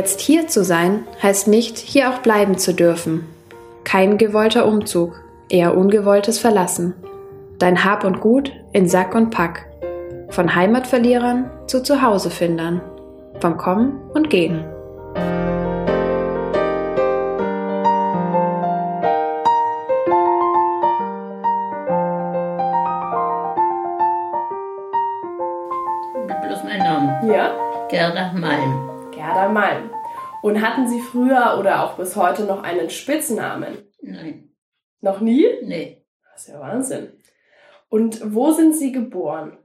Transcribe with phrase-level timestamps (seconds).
[0.00, 3.26] Jetzt hier zu sein, heißt nicht, hier auch bleiben zu dürfen.
[3.84, 6.94] Kein gewollter Umzug, eher ungewolltes Verlassen.
[7.58, 9.66] Dein Hab und Gut in Sack und Pack.
[10.30, 12.80] Von Heimatverlierern zu Zuhausefindern.
[13.40, 14.64] Vom Kommen und Gehen.
[26.46, 27.20] Bloß mein Name.
[27.30, 27.50] Ja,
[27.90, 28.30] Gerda.
[30.42, 33.78] Und hatten Sie früher oder auch bis heute noch einen Spitznamen?
[34.00, 34.54] Nein,
[35.00, 35.46] Noch nie?
[35.62, 36.04] nee.
[36.32, 37.12] Das ist ja Wahnsinn.
[37.88, 39.58] Und wo sind Sie geboren?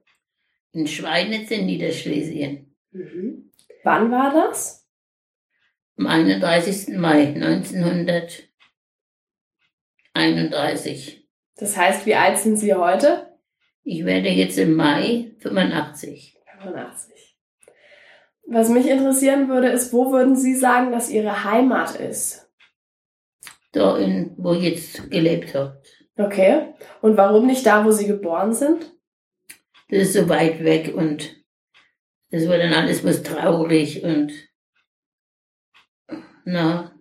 [0.73, 2.75] In Schweinitz in Niederschlesien.
[2.91, 3.51] Mhm.
[3.83, 4.85] Wann war das?
[5.97, 6.97] Am 31.
[6.97, 7.27] Mai
[10.15, 11.25] 1931.
[11.55, 13.37] Das heißt, wie alt sind Sie heute?
[13.83, 16.37] Ich werde jetzt im Mai 85.
[16.61, 17.14] 85.
[18.47, 22.49] Was mich interessieren würde, ist, wo würden Sie sagen, dass Ihre Heimat ist?
[23.71, 25.81] Da, in, wo ich jetzt gelebt habe.
[26.17, 26.73] Okay.
[27.01, 28.93] Und warum nicht da, wo Sie geboren sind?
[29.89, 31.35] Das ist so weit weg und
[32.31, 34.33] das war dann alles was traurig und
[36.43, 36.95] na,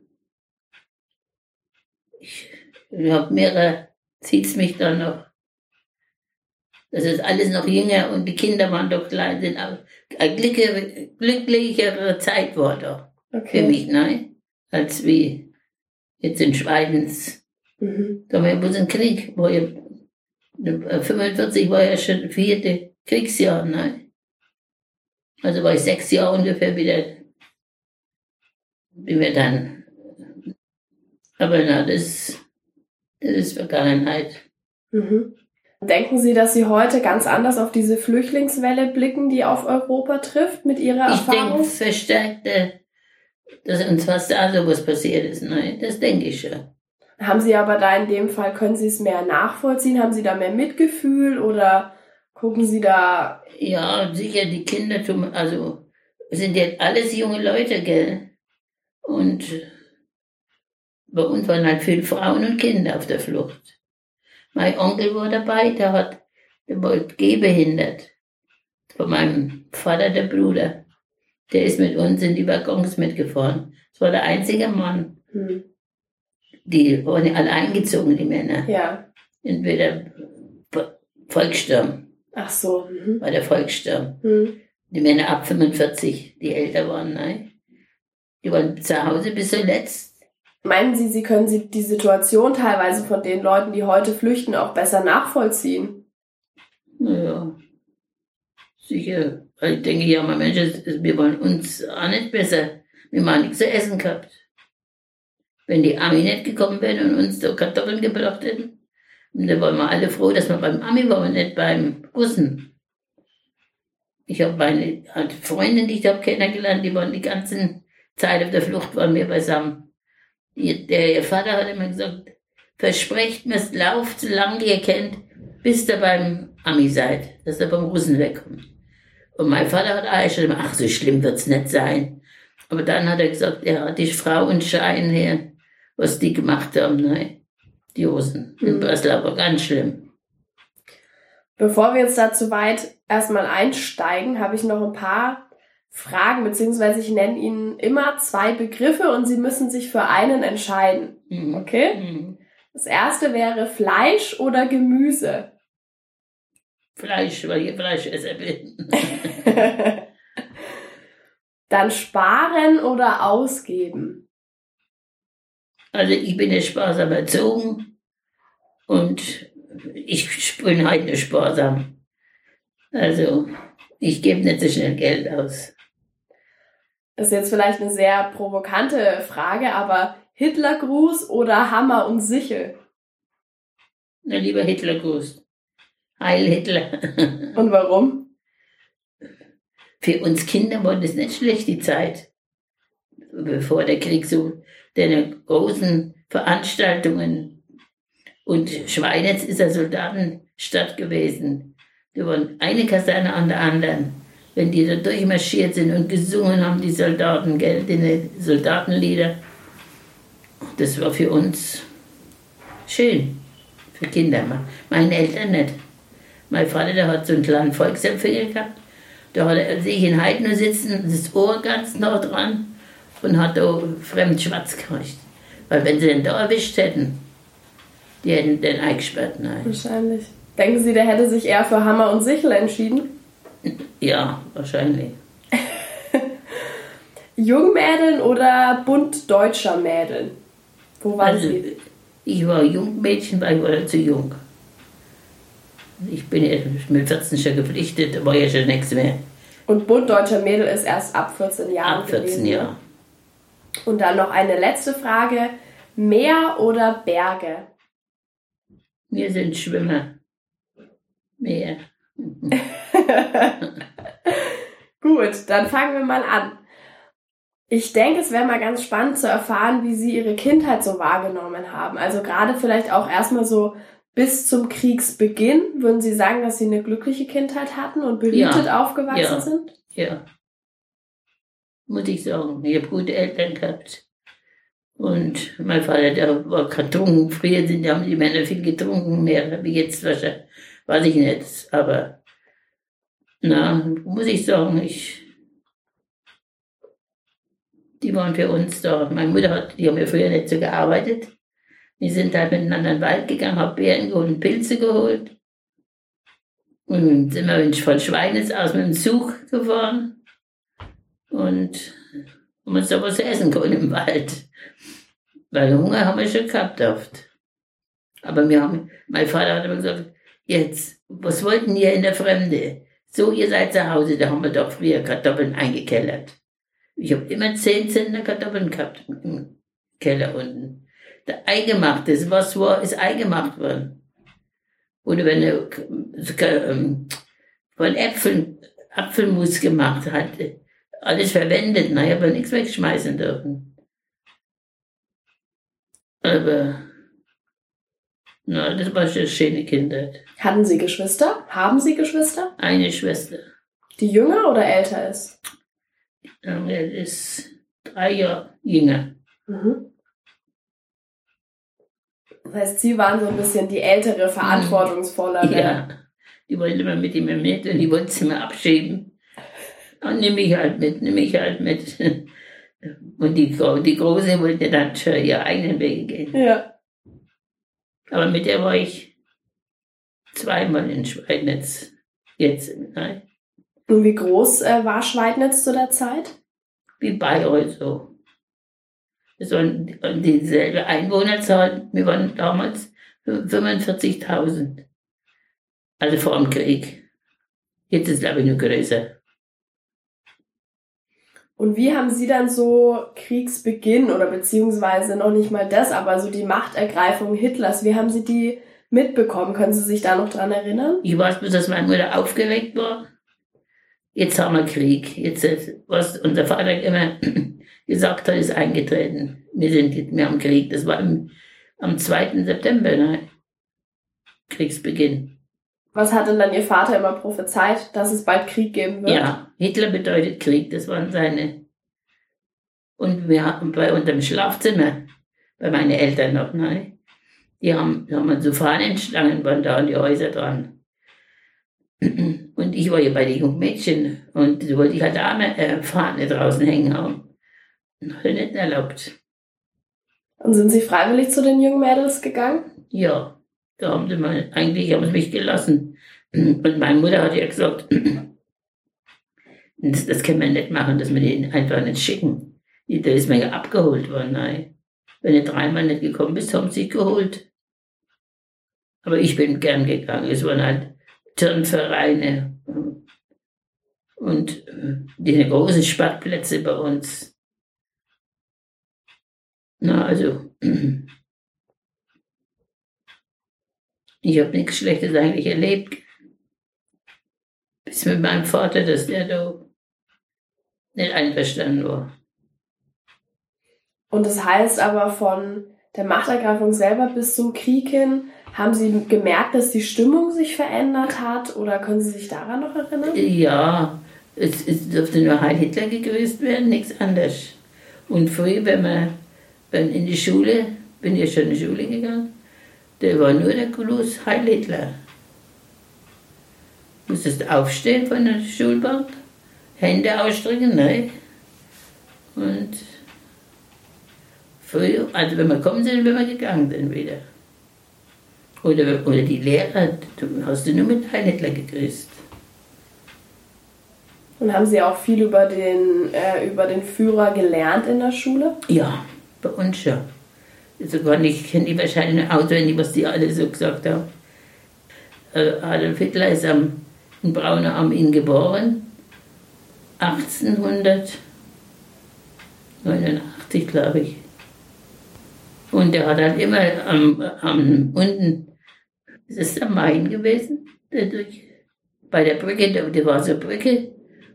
[2.20, 2.50] ich,
[2.90, 3.88] ich habe mehrere,
[4.20, 5.26] zieht's mich dann noch.
[6.94, 9.78] Das ist alles noch jünger und die Kinder waren doch klein, sind auch
[10.16, 13.66] eine glücklichere, glücklichere Zeit war für Okay.
[13.66, 14.36] mich, nein,
[14.70, 15.52] als wie
[16.18, 17.44] jetzt in Schweidens.
[17.80, 18.26] Mhm.
[18.28, 19.62] Da war ja bloß ein Krieg, war ja,
[20.64, 24.12] äh, 45 war ja schon das vierte Kriegsjahr, nein.
[25.42, 27.16] Also war ich sechs Jahre ungefähr wieder,
[28.92, 29.82] wie wir dann,
[31.38, 32.38] aber na, das,
[33.18, 34.42] das ist Vergangenheit.
[34.92, 35.34] Mhm.
[35.86, 40.64] Denken Sie, dass Sie heute ganz anders auf diese Flüchtlingswelle blicken, die auf Europa trifft,
[40.64, 41.64] mit Ihrer Ich denke Erfahrung?
[41.64, 42.72] verstärkt, äh,
[43.64, 46.68] dass uns fast da so was passiert ist, nein, das denke ich schon.
[47.20, 50.02] Haben Sie aber da in dem Fall, können Sie es mehr nachvollziehen?
[50.02, 51.94] Haben Sie da mehr Mitgefühl oder
[52.32, 55.86] gucken Sie da, Ja, sicher, die Kinder tun, also
[56.30, 58.30] sind jetzt alles junge Leute, gell?
[59.02, 59.44] Und
[61.06, 63.78] bei uns waren halt viele Frauen und Kinder auf der Flucht.
[64.54, 66.22] Mein Onkel war dabei, der hat,
[66.68, 68.10] der war gehbehindert.
[68.96, 70.84] Von meinem Vater, der Bruder.
[71.52, 73.74] Der ist mit uns in die Waggons mitgefahren.
[73.92, 75.18] Das war der einzige Mann.
[75.32, 75.64] hm,
[76.64, 78.68] Die waren alle eingezogen, die Männer.
[78.68, 79.08] ja,
[79.42, 80.12] Entweder
[81.28, 83.20] Volkssturm, ach so, mhm.
[83.20, 84.18] war der Volkssturm.
[84.22, 84.60] Hm.
[84.90, 87.52] Die Männer ab 45, die älter waren, nein.
[88.44, 90.13] Die waren zu Hause bis zuletzt.
[90.66, 94.72] Meinen Sie, Sie können Sie die Situation teilweise von den Leuten, die heute flüchten, auch
[94.72, 96.06] besser nachvollziehen?
[96.98, 97.54] Naja,
[98.78, 99.46] sicher.
[99.60, 102.80] Ich denke, ja, mein Mensch, wir wollen uns auch nicht besser.
[103.10, 104.30] Wir haben nichts zu essen gehabt.
[105.66, 108.88] Wenn die Ami nicht gekommen wären und uns da Kartoffeln gebracht hätten,
[109.34, 112.80] und da waren wir alle froh, dass wir beim Ami waren und nicht beim Russen.
[114.24, 117.82] Ich habe meine eine Freundin, die ich habe kennengelernt, die waren die ganze
[118.16, 119.83] Zeit auf der Flucht, waren wir beisammen.
[120.54, 122.22] Ihr, der, ihr Vater hat immer gesagt,
[122.78, 125.18] versprecht mir, lauft so lange ihr kennt,
[125.62, 128.64] bis ihr beim Ami seid, dass ihr beim Russen wegkommt.
[129.36, 132.22] Und mein Vater hat auch schon immer, ach, so schlimm wird's nicht sein.
[132.68, 135.52] Aber dann hat er gesagt, ja, die Frauenschein her,
[135.96, 137.40] was die gemacht haben, ne?
[137.96, 138.56] Die Hosen.
[138.60, 138.80] In Mhm.
[138.80, 140.10] Breslau war ganz schlimm.
[141.56, 145.43] Bevor wir jetzt da zu weit erstmal einsteigen, habe ich noch ein paar
[145.96, 151.22] Fragen, beziehungsweise ich nenne Ihnen immer zwei Begriffe und Sie müssen sich für einen entscheiden.
[151.28, 151.54] Mhm.
[151.54, 151.94] Okay?
[151.94, 152.38] Mhm.
[152.72, 155.52] Das erste wäre Fleisch oder Gemüse.
[156.96, 158.76] Fleisch, weil ich Fleischesser bin.
[161.68, 164.28] Dann sparen oder ausgeben.
[165.92, 167.98] Also ich bin ja sparsam erzogen
[168.88, 169.48] und
[169.94, 172.04] ich bin heute nur sparsam.
[172.92, 173.48] Also
[174.00, 175.73] ich gebe nicht so schnell Geld aus.
[177.16, 182.76] Das ist jetzt vielleicht eine sehr provokante Frage, aber Hitlergruß oder Hammer und Sichel?
[184.24, 185.44] Na lieber Hitlergruß.
[186.18, 186.92] Heil Hitler.
[187.56, 188.36] Und warum?
[190.00, 192.30] Für uns Kinder war das nicht schlecht, die Zeit.
[193.32, 194.62] Bevor der Krieg so,
[194.96, 197.62] den großen Veranstaltungen.
[198.44, 201.76] Und Schweinitz ist eine Soldatenstadt gewesen.
[202.14, 204.23] Da waren eine Kaserne an der anderen.
[204.54, 209.34] Wenn die da durchmarschiert sind und gesungen haben, die Soldaten, gell, die Soldatenlieder.
[210.76, 211.82] Das war für uns
[212.86, 213.36] schön.
[213.94, 214.42] Für Kinder.
[214.90, 215.74] Meine Eltern nicht.
[216.50, 218.78] Mein Vater, der hat so einen kleinen Volksempfänger gehabt.
[219.32, 222.66] Da hat er sich in Heidner sitzen, das Ohr ganz nah dran
[223.22, 225.16] und hat da Fremdschwarz gekriegt.
[225.68, 227.18] Weil wenn sie den da erwischt hätten,
[228.22, 229.40] die hätten den eingesperrt.
[229.40, 229.62] Nein.
[229.64, 230.26] Wahrscheinlich.
[230.56, 233.08] Denken Sie, der hätte sich eher für Hammer und Sichel entschieden?
[234.04, 235.12] Ja, wahrscheinlich.
[237.36, 240.32] Jungmädeln oder Bund deutscher Mädeln?
[241.00, 241.76] Wo waren Also, Sie?
[242.26, 244.34] ich war Jungmädchen, weil ich war zu jung.
[246.10, 246.58] Ich bin ja
[246.88, 249.16] mit 14 schon gepflichtet, da war ja schon nichts mehr.
[249.66, 252.46] Und Bund deutscher Mädel ist erst ab 14 Jahren Ab 14 gewesen.
[252.46, 252.76] Jahren.
[253.86, 255.48] Und dann noch eine letzte Frage.
[255.96, 257.56] Meer oder Berge?
[259.08, 260.14] Wir sind Schwimmer.
[261.38, 261.76] Mehr.
[265.00, 266.58] Gut, dann fangen wir mal an.
[267.68, 271.72] Ich denke, es wäre mal ganz spannend zu erfahren, wie Sie Ihre Kindheit so wahrgenommen
[271.72, 271.98] haben.
[271.98, 273.76] Also gerade vielleicht auch erstmal so
[274.14, 275.82] bis zum Kriegsbeginn.
[275.82, 279.40] Würden Sie sagen, dass Sie eine glückliche Kindheit hatten und behütet aufgewachsen Ja.
[279.40, 279.72] sind?
[279.90, 280.24] Ja.
[281.86, 282.64] Muss ich sagen.
[282.64, 284.04] Ich habe gute Eltern gehabt.
[284.96, 287.30] Und mein Vater, der war getrunken.
[287.30, 290.44] Früher sind, haben die Männer viel getrunken, mehr wie jetzt wahrscheinlich.
[290.86, 291.72] Weiß ich nicht.
[291.72, 292.22] Aber,
[293.46, 293.74] na,
[294.04, 295.22] muss ich sagen, ich,
[298.02, 299.10] die waren für uns da.
[299.10, 301.28] Meine Mutter hat, die haben ja früher nicht so gearbeitet.
[301.98, 305.36] Wir sind halt miteinander in den Wald gegangen, haben Beeren geholt und Pilze geholt.
[306.86, 310.24] Und sind wir von Schweines aus mit dem Zug gefahren.
[311.28, 311.92] Und
[312.64, 314.32] haben uns da was essen können im Wald.
[315.50, 317.28] Weil Hunger haben wir schon gehabt oft.
[318.22, 320.14] Aber wir haben, mein Vater hat immer gesagt,
[320.46, 322.86] jetzt, was wollten ihr in der Fremde?
[323.14, 326.32] So, ihr seid zu Hause, da haben wir doch früher Kartoffeln eingekellert.
[326.96, 329.60] Ich habe immer zehn Zentner Kartoffeln gehabt im
[330.00, 330.88] Keller unten.
[331.28, 334.02] Der Eingemachte, was war, ist eingemacht worden.
[335.04, 335.70] Oder wenn er
[336.70, 337.08] ähm,
[337.76, 338.58] von Äpfeln
[338.90, 340.30] Apfelmus gemacht hat,
[341.00, 343.76] alles verwendet, na, ich habe nichts wegschmeißen dürfen.
[346.20, 346.82] Aber,
[348.46, 350.22] na, das war schon eine schöne Kindheit.
[350.38, 351.44] Hatten Sie Geschwister?
[351.48, 352.54] Haben Sie Geschwister?
[352.58, 353.38] Eine Schwester,
[354.00, 355.40] Die jünger oder älter ist?
[356.42, 357.48] er ist
[357.84, 359.14] drei Jahre jünger.
[359.46, 359.92] Mhm.
[362.44, 365.58] Das heißt, Sie waren so ein bisschen die ältere, verantwortungsvollere.
[365.58, 365.88] Ja,
[366.48, 369.18] die wollte immer mit ihm mit und die wollte sie mir abschieben.
[370.02, 371.98] Und nimm mich halt mit, nimm mich halt mit.
[373.18, 376.36] Und die, die Große wollte dann schon ihre eigenen Wege gehen.
[376.36, 376.73] Ja.
[378.14, 379.16] Aber mit der war ich
[380.34, 381.90] zweimal in Schweidnitz.
[382.38, 383.22] Jetzt, nein,
[383.88, 386.40] Und wie groß äh, war Schweidnitz zu der Zeit?
[387.00, 388.16] wie Bayreuth so.
[389.50, 391.90] Waren dieselbe Einwohnerzahl.
[391.92, 392.92] Wir waren damals
[393.26, 394.84] 45.000.
[395.98, 397.10] Also vor dem Krieg.
[397.88, 399.13] Jetzt ist es, glaube ich, nur größer.
[401.56, 406.30] Und wie haben Sie dann so Kriegsbeginn oder beziehungsweise noch nicht mal das, aber so
[406.30, 408.58] die Machtergreifung Hitlers, wie haben Sie die
[408.90, 409.54] mitbekommen?
[409.54, 410.98] Können Sie sich da noch dran erinnern?
[411.04, 413.06] Ich weiß bloß, dass meine Mutter aufgeweckt war.
[414.12, 415.16] Jetzt haben wir Krieg.
[415.16, 417.18] Jetzt, ist- was unser Vater immer
[417.86, 419.46] gesagt hat, ist eingetreten.
[419.54, 420.70] Wir sind wir haben Krieg.
[420.70, 421.30] Das war im,
[421.78, 422.42] am 2.
[422.44, 423.20] September, ne?
[424.50, 425.33] Kriegsbeginn.
[425.94, 429.14] Was hat denn dann Ihr Vater immer prophezeit, dass es bald Krieg geben wird?
[429.14, 431.64] Ja, Hitler bedeutet Krieg, das waren seine.
[432.96, 435.02] Und wir hatten bei unserem Schlafzimmer,
[435.58, 436.98] bei meinen Eltern noch, ne?
[437.60, 440.80] Die haben, da haben wir so Fahnenstangen waren da an die Häuser dran.
[442.00, 445.82] Und ich war ja bei den jungen Mädchen und so wollte ich halt eine äh,
[445.82, 447.36] Fahne draußen hängen haben.
[448.00, 449.18] Er nicht erlaubt.
[450.38, 452.64] Und sind Sie freiwillig zu den jungen Mädels gegangen?
[452.90, 453.40] Ja,
[453.78, 455.96] da haben sie mal, eigentlich haben sie mich gelassen.
[456.32, 457.88] Und meine Mutter hat ja gesagt,
[459.78, 462.60] das, das können wir nicht machen, dass wir den einfach nicht schicken.
[462.88, 464.78] Da ist mir ja abgeholt worden, nein.
[465.22, 467.50] Wenn du dreimal nicht gekommen bist, haben sie dich geholt.
[469.02, 470.30] Aber ich bin gern gegangen.
[470.30, 470.94] Es waren halt
[471.36, 472.58] Turnvereine
[474.16, 477.38] und äh, die großen Sportplätze bei uns.
[479.80, 480.54] Na, also,
[484.24, 485.98] ich habe nichts Schlechtes eigentlich erlebt.
[487.84, 489.54] Bis mit meinem Vater, dass der da
[490.94, 492.12] nicht einverstanden war.
[494.10, 495.64] Und das heißt aber von
[495.96, 501.20] der Machtergreifung selber bis zum Krieg hin, haben Sie gemerkt, dass die Stimmung sich verändert
[501.20, 503.10] hat oder können Sie sich daran noch erinnern?
[503.14, 504.00] Ja,
[504.36, 507.54] es, es dürfte nur Heil Hitler gegrüßt werden, nichts anderes.
[508.08, 509.08] Und früher, wenn man
[509.70, 510.66] wenn in die Schule,
[511.00, 512.32] bin ja schon in die Schule gegangen,
[513.00, 514.94] der war nur der Gruß Heil Hitler.
[517.08, 519.08] Musstest aufstehen von der Schulbank,
[519.76, 521.10] Hände ausstrecken, ne?
[522.34, 522.76] Und
[524.74, 527.18] Früher, also wenn wir gekommen sind, wenn wir gegangen sind wieder.
[528.64, 532.08] Oder, oder die Lehrer, du hast du nur mit Einhändler gekriegt.
[534.40, 538.56] Und haben Sie auch viel über den, äh, über den Führer gelernt in der Schule?
[538.66, 539.04] Ja,
[539.42, 540.00] bei uns schon.
[540.80, 544.04] Sogar nicht, kenne ich wahrscheinlich auswendig, was die alle so gesagt haben.
[545.32, 546.84] Äh, Adolf Hitler ist am,
[547.22, 548.82] in Braunau am Inn geboren,
[549.98, 551.16] 1889,
[553.66, 554.16] glaube ich.
[555.70, 558.48] Und er hat dann immer am, am unten,
[559.28, 561.42] das ist der Main gewesen, dadurch,
[562.10, 563.92] bei der Brücke, da, da war so eine Brücke,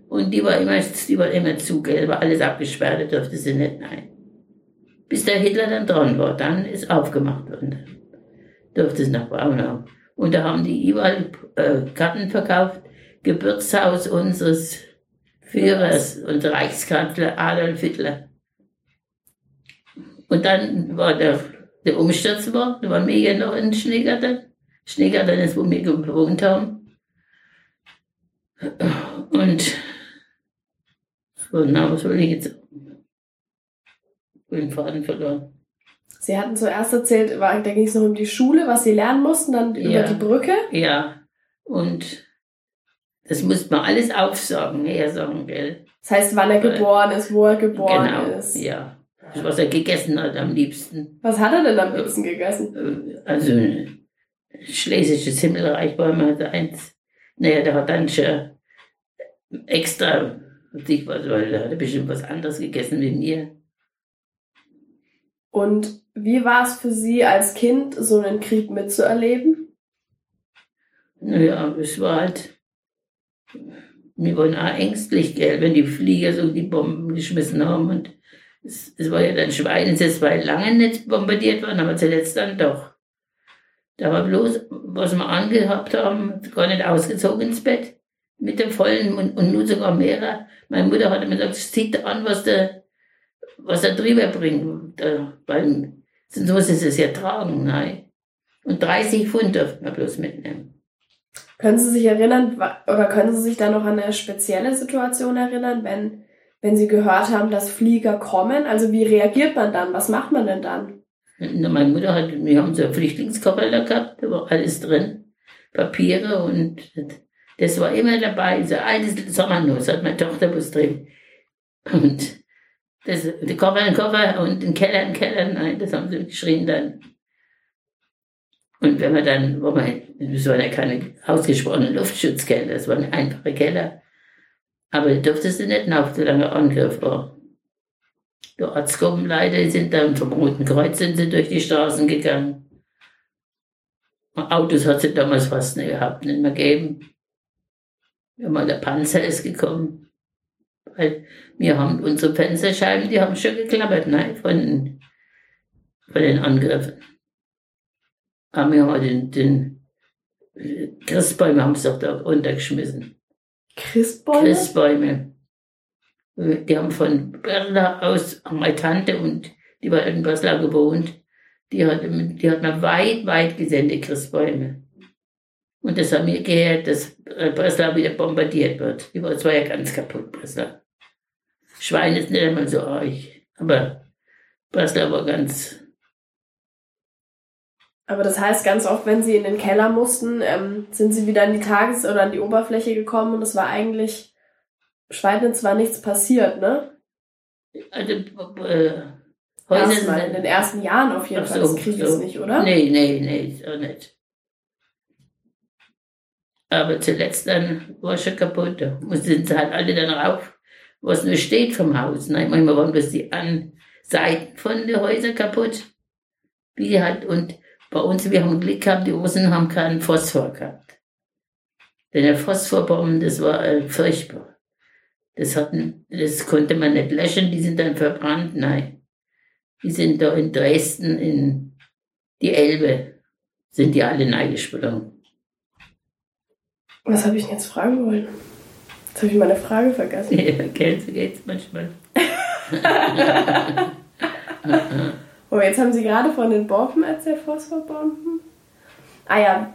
[0.09, 3.53] und die war immer, die war immer zu, gell, war alles abgesperrt, da durfte sie
[3.53, 4.09] nicht rein.
[5.09, 7.83] Bis der Hitler dann dran war, dann ist aufgemacht worden.
[8.75, 9.83] Durfte es nach Braunau.
[10.15, 12.81] Und da haben die überall äh, Karten verkauft.
[13.23, 14.77] Geburtshaus unseres
[15.41, 18.29] Führers und Reichskanzler Adolf Hitler.
[20.27, 21.39] Und dann war der,
[21.85, 24.53] der Umsturz war, da war mega noch in Schneegarten.
[24.85, 26.95] Schneegarten ist, wo wir gewohnt haben.
[29.31, 29.75] Und
[31.51, 32.58] so, na, was will ich jetzt?
[34.51, 35.53] Den Faden verloren.
[36.19, 39.23] Sie hatten zuerst erzählt, war, da ging es noch um die Schule, was Sie lernen
[39.23, 39.99] mussten, dann Ja.
[40.01, 40.51] über die Brücke.
[40.71, 41.21] Ja,
[41.63, 42.25] und
[43.25, 45.85] das musste man alles aufsagen, hersagen, gell?
[46.01, 48.55] Das heißt, wann er geboren ist, wo er geboren genau, ist.
[48.55, 48.95] ja.
[49.43, 51.19] Was er gegessen hat am liebsten.
[51.21, 52.75] Was hat er denn am liebsten gegessen?
[53.15, 53.53] Äh, Also,
[54.63, 56.95] Schlesisches Himmelreich war immer so eins.
[57.37, 58.49] Naja, der hat dann schon
[59.67, 60.39] extra,
[60.73, 63.55] sich was, weil der hat bestimmt was anderes gegessen wie mir.
[65.51, 69.75] Und wie war es für Sie als Kind, so einen Krieg mitzuerleben?
[71.21, 72.57] Naja, es war halt,
[74.15, 77.89] wir waren auch ängstlich, gell, wenn die Flieger so die Bomben geschmissen haben.
[77.89, 78.11] Und
[78.63, 82.91] es, es war ja dann Schweinensitz, weil lange nicht bombardiert worden, aber zuletzt dann doch.
[83.97, 87.97] Da war bloß, was wir angehabt haben, gar nicht ausgezogen ins Bett.
[88.37, 90.47] Mit dem vollen und, und nur sogar mehrere.
[90.69, 92.78] Meine Mutter hat mir gesagt, zieht an, was der,
[93.63, 94.99] was er drüber bringt.
[95.47, 95.93] Weil,
[96.27, 98.05] sonst muss es es ja tragen, nein.
[98.63, 100.81] Und 30 Pfund dürfte man bloß mitnehmen.
[101.57, 102.55] Können Sie sich erinnern,
[102.87, 106.23] oder können Sie sich da noch an eine spezielle Situation erinnern, wenn,
[106.61, 108.65] wenn Sie gehört haben, dass Flieger kommen?
[108.65, 109.93] Also wie reagiert man dann?
[109.93, 111.01] Was macht man denn dann?
[111.39, 115.33] Na, Meine Mutter hat, wir haben so einen Flüchtlingskoffer da gehabt, da war alles drin,
[115.73, 116.81] Papiere und
[117.57, 118.63] das war immer dabei.
[118.63, 121.07] So eines Sommernuss hat meine Tochter was drin.
[121.91, 122.38] Und
[123.05, 126.67] das, der Koffer, ein Koffer und ein Keller, ein Keller, nein, das haben sie geschrien
[126.67, 126.99] dann.
[128.81, 133.53] Und wenn wir dann, wo man, das waren ja keine ausgesprochenen Luftschutzkeller, das waren einfache
[133.53, 134.01] Keller.
[134.91, 137.37] Aber da durftest du nicht nach, solange Angriff war.
[138.57, 142.69] Die Ortsgruppenleiter sind dann vom Roten Kreuz sind sie durch die Straßen gegangen.
[144.35, 147.13] Autos hat sie damals fast nicht gehabt, nicht mehr gegeben.
[148.37, 150.09] Ja, mal der Panzer ist gekommen.
[150.95, 151.25] Weil
[151.59, 154.99] wir haben unsere Fensterscheiben, die haben schon geklappert, ne, von,
[156.09, 157.03] von den Angriffen.
[158.51, 163.19] Aber wir haben den, den Christbäume haben sie doch da runtergeschmissen.
[163.75, 164.45] Christbäume?
[164.45, 165.35] Christbäume.
[166.37, 169.51] Die haben von Breslau aus, meine Tante und
[169.83, 171.21] die war in Breslau gewohnt,
[171.73, 174.81] die hat, die hat mir weit, weit gesendet Christbäume.
[175.81, 179.13] Und das haben wir gehört, dass Breslau wieder bombardiert wird.
[179.13, 180.79] Die war zwar ja ganz kaputt, Breslau.
[181.79, 183.13] Schwein ist nicht einmal so arg,
[183.57, 184.05] aber
[184.71, 185.79] Breslau war ganz,
[188.05, 191.43] Aber das heißt, ganz oft, wenn Sie in den Keller mussten, ähm, sind Sie wieder
[191.43, 194.35] an die Tages- oder an die Oberfläche gekommen und es war eigentlich,
[195.11, 196.97] Schweidnitz war nichts passiert, ne?
[197.91, 198.13] also,
[198.63, 199.01] äh,
[199.69, 202.17] Erstmal, in den ersten Jahren auf jeden Fall so, des Krieges so.
[202.17, 202.63] nicht, oder?
[202.63, 204.15] Nee, nee, nee, auch nicht.
[206.69, 208.81] Aber zuletzt dann war schon kaputt.
[208.81, 210.58] Da mussten sie halt alle dann rauf,
[211.01, 212.29] was nur steht vom Haus.
[212.29, 212.47] Ne?
[212.49, 215.85] Manchmal waren bloß die an Seiten von den Häusern kaputt.
[216.75, 217.57] Wie halt, und
[217.91, 220.99] bei uns, wir haben Glück gehabt, die Russen haben keinen Phosphor gehabt.
[222.13, 224.57] Denn der Phosphorbomben, das war äh, furchtbar.
[225.35, 229.01] Das hatten, das konnte man nicht löschen, die sind dann verbrannt, nein.
[229.83, 231.77] Die sind da in Dresden in
[232.41, 233.21] die Elbe,
[233.69, 235.23] sind die alle neigesprungen.
[237.05, 238.27] Was habe ich denn jetzt fragen wollen?
[239.19, 240.39] Jetzt habe ich meine Frage vergessen.
[240.39, 241.89] Ja, gell, so geht's manchmal.
[245.51, 248.39] Oh, jetzt haben Sie gerade von den Bomben erzählt, Phosphorbomben.
[249.25, 249.73] Ah ja,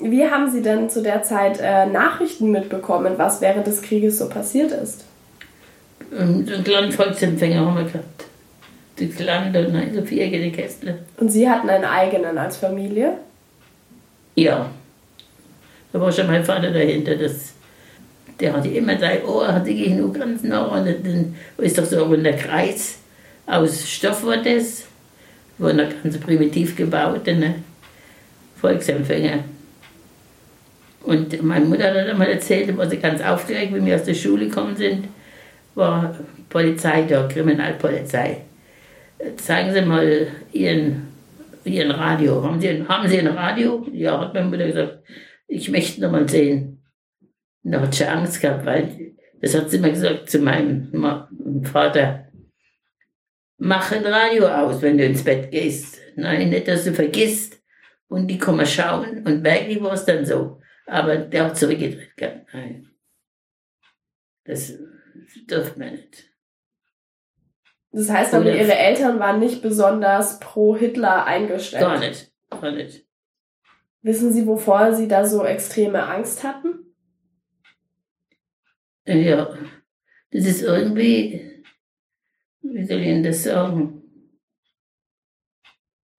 [0.00, 4.28] wie haben Sie denn zu der Zeit äh, Nachrichten mitbekommen, was während des Krieges so
[4.28, 5.04] passiert ist?
[6.10, 8.24] Und einen kleinen Volksempfänger haben wir gehabt.
[8.98, 10.98] die Kleine, nein, so viereckige Kästle.
[11.18, 13.12] Und Sie hatten einen eigenen als Familie?
[14.34, 14.66] Ja.
[15.92, 17.14] Da war schon mein Vater dahinter.
[17.14, 17.54] Das,
[18.40, 20.64] der hatte immer sein Ohr, hatte ich nur ganz nah.
[20.64, 22.98] Und dann ist doch so ein Kreis
[23.46, 24.86] aus Stoff war das.
[25.58, 27.56] War noch ganz primitiv gebaut, ne?
[28.56, 29.44] Volksempfänger.
[31.04, 34.46] Und meine Mutter hat einmal erzählt, war sie ganz aufgeregt, wenn wir aus der Schule
[34.46, 35.08] gekommen sind,
[35.74, 36.16] war
[36.48, 38.42] Polizei da, Kriminalpolizei.
[39.36, 41.08] Zeigen Sie mal Ihren,
[41.64, 42.42] Ihren Radio.
[42.42, 43.86] Haben Sie, haben sie ein Radio?
[43.92, 44.98] Ja, hat meine Mutter gesagt,
[45.48, 46.81] ich möchte noch mal sehen.
[47.70, 52.28] Hat sie Angst gehabt, weil, das hat sie immer gesagt zu meinem Vater,
[53.58, 56.00] mach ein Radio aus, wenn du ins Bett gehst.
[56.16, 57.62] Nein, nicht, dass du vergisst
[58.08, 60.60] und die kommen schauen und wirklich war es dann so.
[60.86, 62.46] Aber der hat zurückgedreht gehabt.
[62.52, 62.90] Nein.
[64.44, 64.74] Das
[65.48, 66.28] dürfte man nicht.
[67.92, 71.82] Das heißt aber, Ihre Eltern waren nicht besonders pro Hitler eingestellt.
[71.82, 73.06] Gar nicht, gar nicht.
[74.00, 76.91] Wissen Sie, wovor Sie da so extreme Angst hatten?
[79.06, 79.58] Ja,
[80.30, 81.62] das ist irgendwie,
[82.62, 84.02] wie soll ich Ihnen das sagen?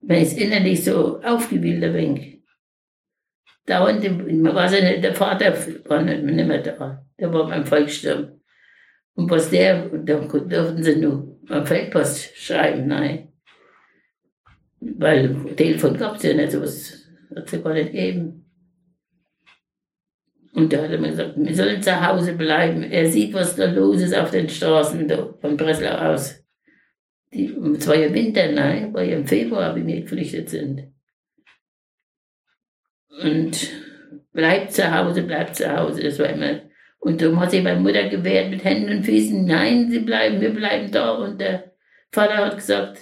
[0.00, 2.44] Wenn ich innerlich so aufgewühlt bin.
[3.66, 4.04] Dauernd,
[4.42, 5.54] man weiß ja nicht, der Vater
[5.88, 7.06] war nicht, nicht mehr da.
[7.18, 8.40] Der war beim Volkssturm.
[9.14, 13.32] Und was der, da durften sie nur am Feldpost schreiben, nein.
[14.80, 18.43] Weil Telefon gab es ja nicht, sowas hat es ja gar nicht gegeben.
[20.54, 22.84] Und da hat er mir gesagt, wir sollen zu Hause bleiben.
[22.84, 26.44] Er sieht, was da los ist auf den Straßen von Breslau aus.
[27.32, 30.92] Die, es war ja Winter, nein, war ja im Februar, wie wir geflüchtet sind.
[33.22, 33.70] Und
[34.32, 36.60] bleibt zu Hause, bleibt zu Hause, das war immer
[37.04, 40.54] und darum hat sich meine Mutter gewehrt mit Händen und Füßen, nein, sie bleiben, wir
[40.54, 41.12] bleiben da.
[41.12, 41.72] Und der
[42.10, 42.98] Vater hat gesagt,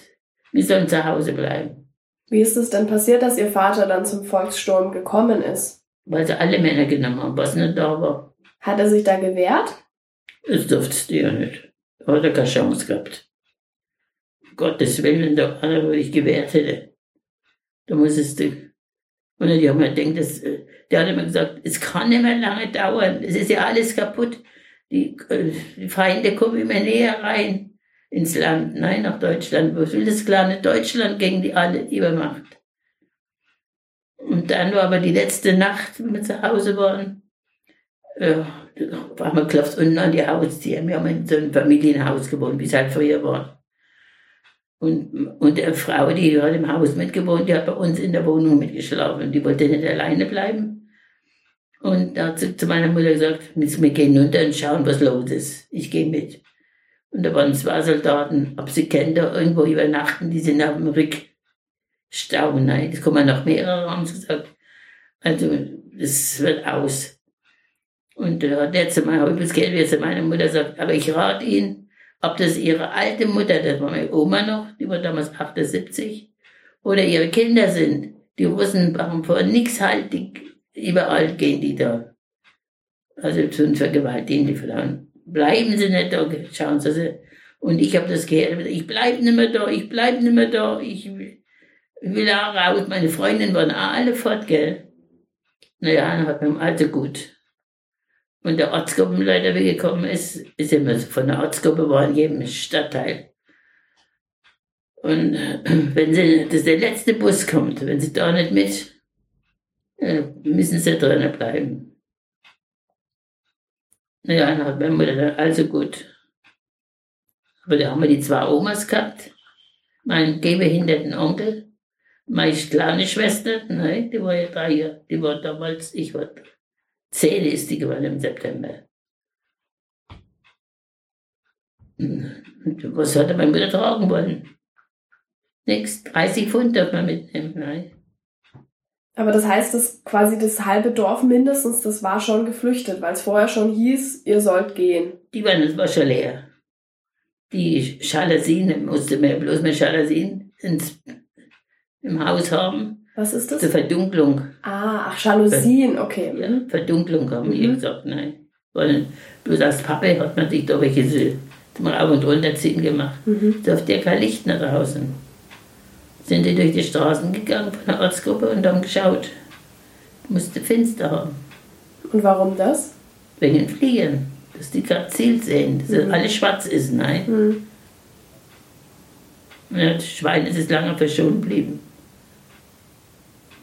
[0.50, 1.88] wir sollen zu Hause bleiben.
[2.28, 5.81] Wie ist es denn passiert, dass Ihr Vater dann zum Volkssturm gekommen ist?
[6.04, 8.34] Weil sie alle Männer genommen haben, was nicht da war.
[8.60, 9.74] Hat er sich da gewehrt?
[10.46, 11.72] Das durftest du ja nicht.
[11.98, 13.28] Da hat er keine Chance gehabt.
[14.42, 16.94] Um Gottes Willen, da wo ich gewehrt hätte.
[17.86, 18.72] Da musstest du
[19.42, 22.38] und die haben mir gedacht, das, äh, der hat immer gesagt, es kann nicht mehr
[22.38, 24.38] lange dauern, es ist ja alles kaputt.
[24.88, 27.76] Die, äh, die Feinde kommen immer näher rein
[28.08, 29.74] ins Land, nein, nach Deutschland.
[29.74, 32.44] Was will das kleine Deutschland gegen die alle Übermacht?
[34.28, 37.22] Und dann war aber die letzte Nacht, wenn wir zu Hause waren,
[38.16, 38.36] äh,
[39.16, 40.86] war man klopft unten an die Haustür.
[40.86, 43.62] Wir haben in so einem Familienhaus gewohnt, wie es halt früher war.
[44.78, 48.26] Und, und eine Frau, die hat im Haus mitgewohnt, die hat bei uns in der
[48.26, 49.30] Wohnung mitgeschlafen.
[49.30, 50.90] Die wollte nicht alleine bleiben.
[51.80, 55.30] Und da hat sie zu meiner Mutter gesagt, wir gehen runter und schauen, was los
[55.30, 55.68] ist.
[55.70, 56.40] Ich gehe mit.
[57.10, 60.88] Und da waren zwei Soldaten, ob sie kennen, da irgendwo übernachten, die sind auf dem
[62.12, 62.58] Rückstau.
[62.58, 64.48] Nein, das kommen noch mehrere, haben sie gesagt.
[65.20, 65.50] Also,
[65.98, 67.18] das wird aus.
[68.14, 71.90] Und da hat der zu meiner, wie zu meiner Mutter gesagt, aber ich rate Ihnen,
[72.20, 76.30] ob das ihre alte Mutter, das war meine Oma noch, die war damals 78,
[76.84, 78.14] oder ihre Kinder sind.
[78.38, 80.32] Die Russen machen vor nichts halt, die,
[80.74, 82.14] überall gehen die da.
[83.16, 85.12] Also zu vergewaltigen die Frauen.
[85.24, 87.18] Bleiben sie nicht da, schauen sie.
[87.60, 90.80] Und ich habe das gehört, ich bleibe nicht mehr da, ich bleibe nicht mehr da,
[90.80, 91.10] ich
[92.02, 92.88] will auch raus.
[92.88, 94.92] Meine Freundinnen waren auch alle fort, gell.
[95.78, 97.36] Naja, dann hat man also gut.
[98.42, 103.32] Und der Ortsgruppenleiter, wie gekommen ist, ist immer von der Ortsgruppe war in jedem Stadtteil.
[104.96, 105.60] Und äh,
[105.94, 108.92] wenn sie, dass der letzte Bus kommt, wenn sie da nicht mit,
[109.98, 112.00] äh, müssen sie drinnen bleiben.
[114.24, 116.06] Naja, dann hat meine Mutter dann also gut.
[117.64, 119.32] Aber da haben wir die zwei Omas gehabt.
[120.04, 121.71] Mein gehbehinderten Onkel,
[122.32, 126.30] meine kleine Schwester, nein, die war ja drei Jahre, die war damals, ich war
[127.10, 128.88] Zehn ist die geworden im September.
[131.98, 134.48] Was hat er meine Mutter tragen wollen?
[135.66, 136.04] Nix.
[136.04, 137.52] 30 Pfund darf man mitnehmen.
[137.54, 137.92] Nein.
[139.14, 143.20] Aber das heißt, dass quasi das halbe Dorf mindestens, das war schon geflüchtet, weil es
[143.20, 145.18] vorher schon hieß, ihr sollt gehen.
[145.34, 146.48] Die waren, das war schon leer.
[147.52, 150.54] Die Jalousie, musste man bloß mehr Jalousien
[152.02, 153.06] im Haus haben.
[153.14, 153.60] Was ist das?
[153.60, 154.40] Zur Verdunklung.
[154.62, 156.32] Ah, ach, Jalousien, okay.
[156.36, 157.52] Ja, Verdunklung haben mhm.
[157.52, 158.34] wir gesagt, nein.
[158.72, 159.06] Weil
[159.44, 161.36] bloß als Pappe hat man sich da welche
[161.74, 163.26] zum Rauf- und Runterziehen gemacht.
[163.26, 163.56] Mhm.
[163.64, 165.02] Da auf der kein Licht nach draußen.
[166.24, 169.28] Sind die durch die Straßen gegangen von der Ortsgruppe und haben geschaut.
[170.28, 171.30] Musste Fenster haben.
[172.12, 172.92] Und warum das?
[173.40, 174.26] Wegen den Fliegern.
[174.56, 176.12] Dass die gerade Ziel sehen, dass mhm.
[176.12, 177.24] alles schwarz ist, nein.
[177.26, 177.66] Mhm.
[179.76, 181.80] Ja, das Schwein ist lange verschont geblieben.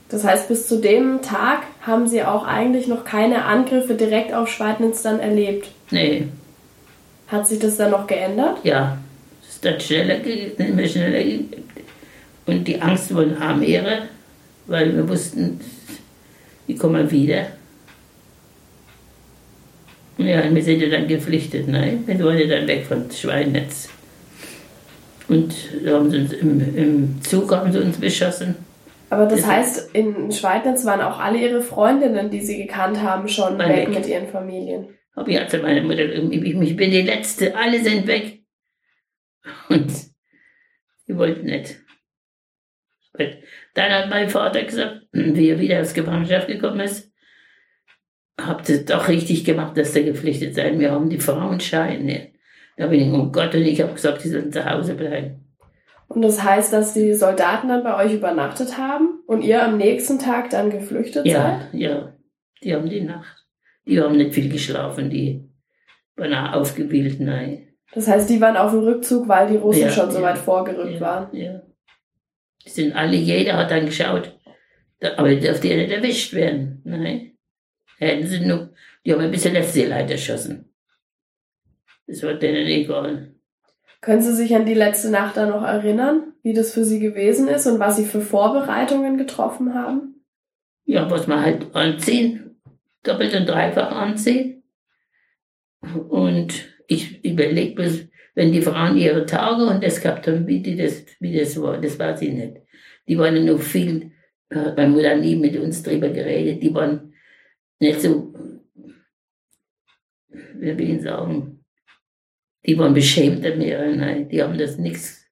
[0.09, 4.49] Das heißt, bis zu dem Tag haben Sie auch eigentlich noch keine Angriffe direkt auf
[4.49, 5.67] Schweidnitz dann erlebt.
[5.91, 6.27] Nee,
[7.27, 8.57] Hat sich das dann noch geändert?
[8.63, 8.97] ja,
[9.43, 11.43] es ist dann schneller, ge- immer schneller ge-
[12.47, 14.03] Und die Angst wurde auch mehr,
[14.65, 15.59] weil wir wussten,
[16.67, 17.47] die kommen wieder.
[20.17, 23.89] Ja, und wir sind ja dann geflüchtet, nein, wir waren ja dann weg von Schweinetz.
[25.27, 25.53] Und
[25.85, 28.55] da haben sie uns im, im Zug haben sie uns beschossen.
[29.09, 33.57] Aber das heißt, in Schweidnitz waren auch alle Ihre Freundinnen, die Sie gekannt haben, schon
[33.57, 33.89] weg weg.
[33.89, 34.95] mit ihren Familien.
[35.15, 38.43] Aber ich hatte meine Mutter, ich bin die Letzte, alle sind weg.
[39.69, 39.91] Und
[41.07, 41.77] die wollten nicht.
[43.73, 47.11] Dann hat mein Vater gesagt, wie er wieder aus Gefangenschaft gekommen ist,
[48.39, 50.79] habt ihr doch richtig gemacht, dass ihr geflüchtet seid.
[50.79, 52.31] Wir haben die Frauenscheine.
[52.77, 55.48] Da bin ich, oh Gott, und ich habe gesagt, die sollen zu Hause bleiben.
[56.09, 60.17] Und das heißt, dass die Soldaten dann bei euch übernachtet haben und ihr am nächsten
[60.17, 61.79] Tag dann geflüchtet Ja, seid?
[61.79, 62.13] ja,
[62.63, 63.45] die haben die Nacht.
[63.85, 65.47] Die haben nicht viel geschlafen, die
[66.15, 67.67] waren auch aufgewühlt, nein.
[67.93, 70.39] Das heißt, die waren auf dem Rückzug, weil die Russen Ja, schon so ja, weit
[70.39, 71.35] vorgerückt ja, waren.
[71.35, 71.61] Ja.
[72.65, 74.35] Die sind alle, jeder hat dann geschaut,
[75.15, 76.81] aber die dürfte ja nicht erwischt werden.
[76.85, 77.37] Nein.
[77.99, 78.73] Hätten sie nur,
[79.05, 80.73] die haben ein bisschen das Seeleid erschossen.
[82.07, 83.35] Das war denen egal.
[84.01, 87.47] Können Sie sich an die letzte Nacht dann noch erinnern, wie das für Sie gewesen
[87.47, 90.23] ist und was Sie für Vorbereitungen getroffen haben?
[90.85, 92.61] Ja, was man halt anziehen,
[93.03, 94.63] doppelt und dreifach anziehen.
[96.09, 101.03] Und ich überlege wenn die Frauen ihre Tage und das gehabt haben, wie, die das,
[101.19, 102.57] wie das war, das weiß ich nicht.
[103.05, 104.11] Die waren noch viel,
[104.49, 107.13] äh, meine Mutter nie mit uns drüber geredet, die waren
[107.79, 108.33] nicht so,
[110.29, 111.58] wie will ich sagen,
[112.65, 115.25] die waren beschämter mehr, nein, die haben das nichts.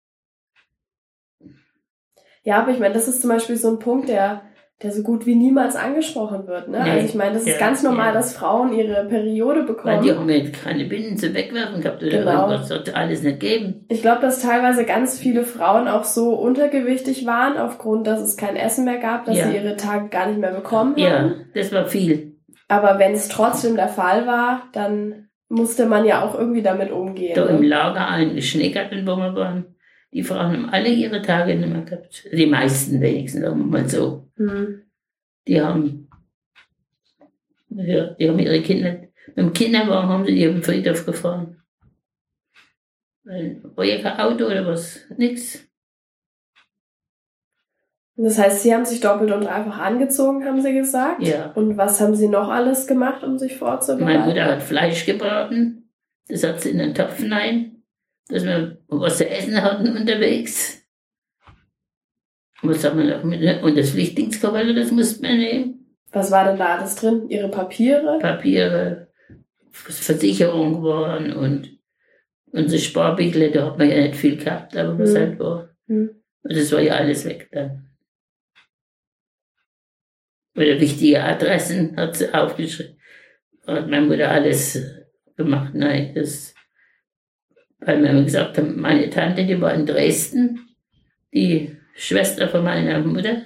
[2.43, 4.43] Ja, aber ich meine, das ist zum Beispiel so ein Punkt, der,
[4.81, 6.69] der so gut wie niemals angesprochen wird.
[6.69, 6.81] Ne?
[6.81, 6.89] Nee.
[6.91, 8.13] Also ich meine, das ist Ja, ganz normal, ja.
[8.13, 10.01] dass Frauen ihre Periode Weil bekommen.
[10.03, 12.31] die haben ja keine Binden zu wegwerfen gehabt oder Genau.
[12.47, 13.85] irgendwas, sollte alles nicht geben.
[13.89, 18.55] Ich glaube, dass teilweise ganz viele Frauen auch so untergewichtig waren, aufgrund, dass es kein
[18.55, 19.49] Essen mehr gab, dass Ja.
[19.49, 21.01] sie ihre Tage gar nicht mehr bekommen haben.
[21.01, 22.37] Ja, das war viel.
[22.69, 27.35] Aber wenn es trotzdem der Fall war, dann musste man ja auch irgendwie damit umgehen.
[27.35, 27.67] Da im Ne?
[27.67, 29.75] Lager einen Schneegarten, wo wir waren,
[30.11, 32.27] die Frauen haben alle ihre Tage nicht mehr gehabt.
[32.31, 34.29] Die meisten wenigstens, sagen wir mal so.
[34.37, 34.81] Hm.
[35.47, 36.09] Die haben,
[37.69, 41.61] ja, die haben ihre Kinder, mit dem Kinderwagen haben sie die auf den Friedhof gefahren.
[43.23, 45.67] Weil, war ja kein Auto oder was, nix.
[48.19, 51.21] Das heißt, sie haben sich doppelt und dreifach angezogen, haben sie gesagt.
[51.21, 51.51] Ja.
[51.53, 54.05] Und was haben sie noch alles gemacht, um sich vorzubereiten?
[54.05, 55.91] Meine Mutter hat Fleisch gebraten,
[56.27, 57.83] das hat sie in den Topf hinein,
[58.27, 60.81] dass wir was zu essen hatten unterwegs.
[62.63, 65.95] Was haben wir noch mit, und das Flüchtlingskabelle, das mussten wir nehmen.
[66.11, 67.29] Was war denn da alles drin?
[67.29, 68.17] Ihre Papiere?
[68.17, 69.09] Papiere,
[69.71, 71.77] Versicherung waren und
[72.51, 75.17] unsere Sparbüchle, da hat man ja nicht viel gehabt, aber was Hm.
[75.17, 75.69] halt war.
[75.87, 76.09] Hm.
[76.41, 77.86] Und das war ja alles weg dann.
[80.57, 82.97] Oder wichtige Adressen hat sie aufgeschrieben.
[83.67, 84.83] Hat meine Mutter alles
[85.35, 85.75] gemacht.
[85.75, 86.55] Nein, das,
[87.79, 90.67] weil wir gesagt haben, meine Tante, die war in Dresden,
[91.31, 93.43] die Schwester von meiner Mutter.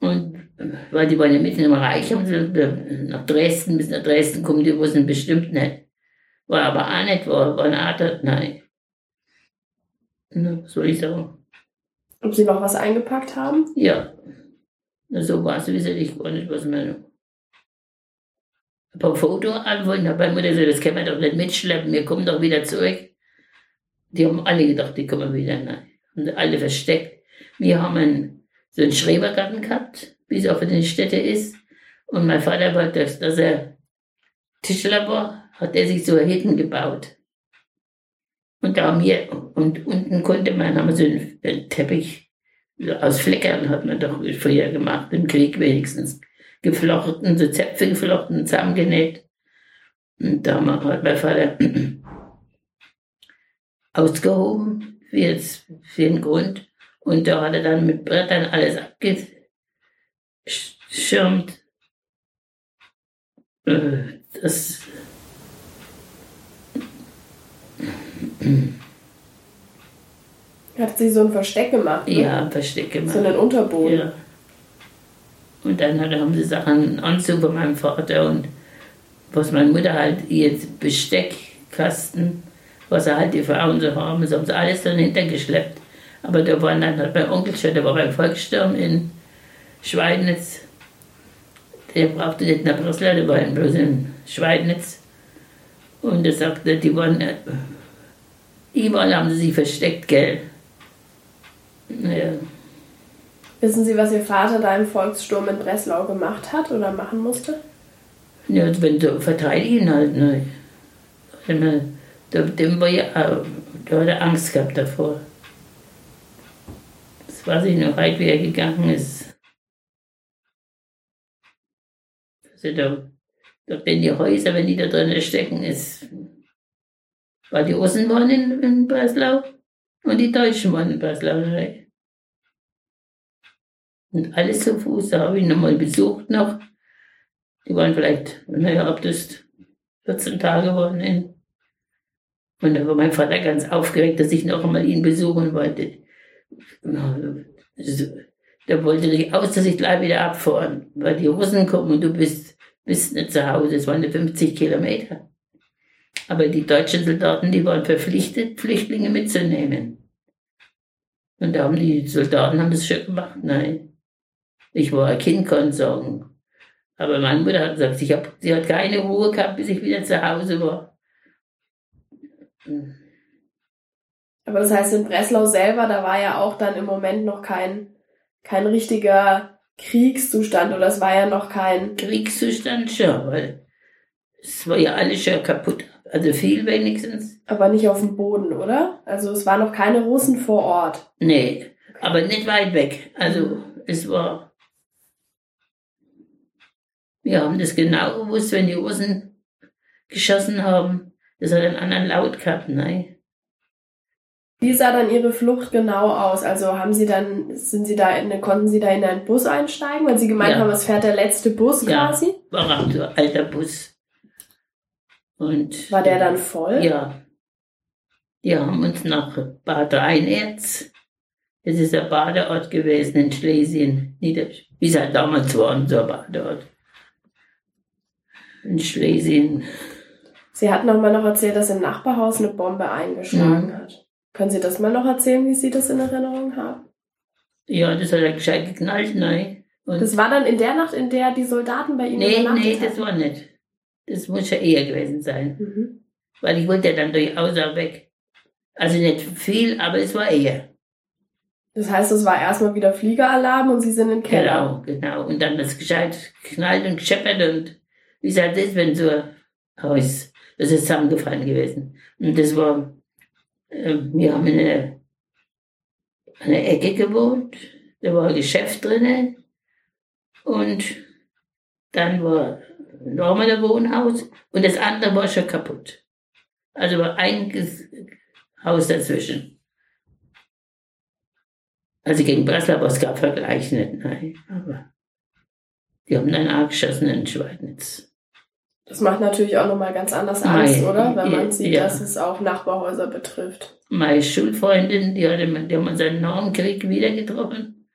[0.00, 0.48] Und
[0.90, 4.64] weil die waren ja mitten im Reich, haben sie nach Dresden, bis nach Dresden kommen,
[4.64, 5.84] die wussten bestimmt nicht.
[6.46, 8.62] War aber auch nicht, war, war eine Art, nein.
[10.30, 11.36] Na, soll ich sagen?
[12.22, 13.66] Ob sie noch was eingepackt haben?
[13.74, 14.14] Ja.
[15.10, 17.04] So war es wesentlich gar nicht, was man.
[18.92, 22.26] Ein paar Fotoantworten hat meine Mutter gesagt, das können wir doch nicht mitschleppen, wir kommen
[22.26, 23.10] doch wieder zurück.
[24.10, 25.86] Die haben alle gedacht, die kommen wieder, nein.
[26.16, 27.24] Und alle versteckt.
[27.58, 31.56] Wir haben einen, so einen Schrebergarten gehabt, wie es auf den Städte ist.
[32.06, 33.78] Und mein Vater wollte, dass, dass er
[34.62, 37.16] Tischler war, hat er sich so Hütten gebaut.
[38.60, 42.29] Und da haben wir, und unten konnte man, haben wir so einen, einen Teppich,
[43.00, 46.20] aus Fleckern hat man doch früher gemacht, im Krieg wenigstens.
[46.62, 49.26] Geflochten, so Zäpfe geflochten, zusammengenäht.
[50.18, 51.58] Und da hat mein Vater
[53.94, 56.70] ausgehoben, für, jetzt, für den Grund.
[57.00, 59.40] Und da hat er dann mit Brettern alles abgeschirmt.
[63.64, 64.82] Äh, Das.
[70.80, 72.08] Hat sie so ein Versteck gemacht?
[72.08, 72.22] Ne?
[72.22, 73.12] Ja, Versteck gemacht.
[73.14, 73.98] So einen Unterboden.
[73.98, 74.12] Ja.
[75.62, 78.46] Und dann hat- haben sie Sachen, Anzug von meinem Vater und
[79.32, 82.42] was meine Mutter halt, jetzt Besteckkasten
[82.88, 84.20] was halt die Frauen so haben.
[84.22, 85.78] Das haben sie alles dann hintergeschleppt.
[86.24, 89.10] Aber da waren dann halt mein Onkel schon, der war beim Volkssturm in
[89.80, 90.60] Schweidnitz.
[91.94, 94.98] Der brauchte nicht nach Breslau, der war bloß in Schweidnitz.
[96.02, 97.34] Und er sagte, die waren, äh,
[98.74, 100.40] überall haben sie sich versteckt, gell.
[102.02, 102.32] Ja.
[103.60, 107.60] Wissen Sie, was Ihr Vater da im Volkssturm in Breslau gemacht hat oder machen musste?
[108.48, 110.46] Ja, wenn du verteidigen halt, ne.
[111.46, 113.42] Dem war ja,
[113.90, 115.20] der hat Angst gehabt davor.
[117.26, 119.34] Das weiß ich noch weit, wie er gegangen ist.
[122.52, 123.10] Also da,
[123.66, 126.06] da in die Häuser, wenn die da drin stecken, ist.
[127.50, 129.42] Weil die Russen waren in, in Breslau
[130.04, 131.40] und die Deutschen waren in Breslau.
[131.40, 131.79] Ne?
[134.12, 136.58] Und alles zu Fuß, da habe ich nochmal besucht noch.
[137.66, 139.44] Die waren vielleicht, naja, ob das
[140.04, 141.00] 14 Tage waren.
[141.00, 141.34] In.
[142.62, 145.98] Und da war mein Vater ganz aufgeregt, dass ich noch einmal ihn besuchen wollte.
[146.82, 152.12] Da wollte ich aus, dass ich gleich wieder abfahren, weil die Russen kommen und du
[152.12, 153.76] bist, bist nicht zu Hause.
[153.76, 155.30] Es waren 50 Kilometer.
[156.28, 160.10] Aber die deutschen Soldaten, die waren verpflichtet, Flüchtlinge mitzunehmen.
[161.38, 163.38] Und da haben die Soldaten haben das schon gemacht.
[163.42, 163.89] Nein.
[164.72, 166.30] Ich war ein Kind, kann sagen.
[166.96, 170.02] Aber meine Mutter hat gesagt, ich hab, sie hat keine Ruhe gehabt, bis ich wieder
[170.02, 170.98] zu Hause war.
[174.44, 177.96] Aber das heißt, in Breslau selber, da war ja auch dann im Moment noch kein,
[178.42, 181.96] kein richtiger Kriegszustand oder es war ja noch kein.
[181.96, 183.66] Kriegszustand schon, weil
[184.42, 185.84] es war ja alles schon kaputt.
[186.12, 187.40] Also viel wenigstens.
[187.46, 189.00] Aber nicht auf dem Boden, oder?
[189.04, 191.12] Also es waren noch keine Russen vor Ort.
[191.18, 191.66] Nee,
[192.00, 193.14] aber nicht weit weg.
[193.16, 194.49] Also es war
[197.30, 199.40] wir haben das genau gewusst, wenn die Russen
[200.08, 201.12] geschossen haben.
[201.38, 203.16] Das hat einen anderen Laut gehabt, nein.
[204.58, 206.42] Wie sah dann Ihre Flucht genau aus?
[206.42, 210.06] Also haben Sie dann, sind Sie da in, konnten Sie da in einen Bus einsteigen,
[210.06, 210.58] weil Sie gemeint ja.
[210.58, 212.34] haben, es fährt der letzte Bus ja, quasi?
[212.50, 213.94] war ein so alter Bus.
[215.38, 216.84] Und, war der dann voll?
[216.84, 217.22] Ja.
[218.42, 220.90] Die haben uns nach Bad Rheinerz,
[221.62, 224.36] das ist der Badeort gewesen in Schlesien, wie
[224.80, 226.66] es halt damals war, unser Badeort
[228.64, 229.64] in Schlesien.
[230.52, 233.74] Sie hatten noch mal noch erzählt, dass im Nachbarhaus eine Bombe eingeschlagen mhm.
[233.74, 234.06] hat.
[234.32, 236.86] Können Sie das mal noch erzählen, wie Sie das in Erinnerung haben?
[237.66, 239.64] Ja, das hat er gescheit geknallt, nein.
[239.84, 242.78] Und das war dann in der Nacht, in der die Soldaten bei Ihnen Nee, nee,
[242.80, 243.48] das war nicht.
[244.06, 245.56] Das muss ja eher gewesen sein.
[245.58, 246.04] Mhm.
[246.40, 248.10] Weil ich wollte ja dann durchaus auch weg.
[248.74, 250.70] Also nicht viel, aber es war eher.
[251.74, 254.82] Das heißt, es war erstmal wieder Fliegeralarm und Sie sind in Keller.
[254.84, 255.26] Genau, genau.
[255.26, 257.79] Und dann das gescheit geknallt und gescheppert und
[258.20, 259.36] wie halt ist, wenn so ein
[259.80, 261.98] Haus, das ist zusammengefallen gewesen.
[262.18, 262.94] Und das war,
[263.68, 265.00] äh, wir haben in einer,
[266.40, 267.56] einer Ecke gewohnt,
[268.00, 269.44] da war ein Geschäft drinnen
[270.44, 270.84] und
[271.92, 272.62] dann war
[273.04, 276.04] nochmal ein Wohnhaus und das andere war schon kaputt.
[276.74, 277.52] Also war ein
[278.64, 279.60] Haus dazwischen.
[282.02, 284.38] Also gegen Breslau war es gar Vergleich nicht, nein.
[284.48, 284.92] Aber
[286.08, 288.09] die haben dann auch geschossen in Schweidnitz.
[288.90, 291.14] Das macht natürlich auch nochmal ganz anders Angst, Mei, oder?
[291.14, 291.84] Wenn man sieht, ja.
[291.84, 293.78] dass es auch Nachbarhäuser betrifft.
[293.88, 297.88] Meine Schulfreundin, die, hatte, die haben uns einen Normkrieg wieder getroffen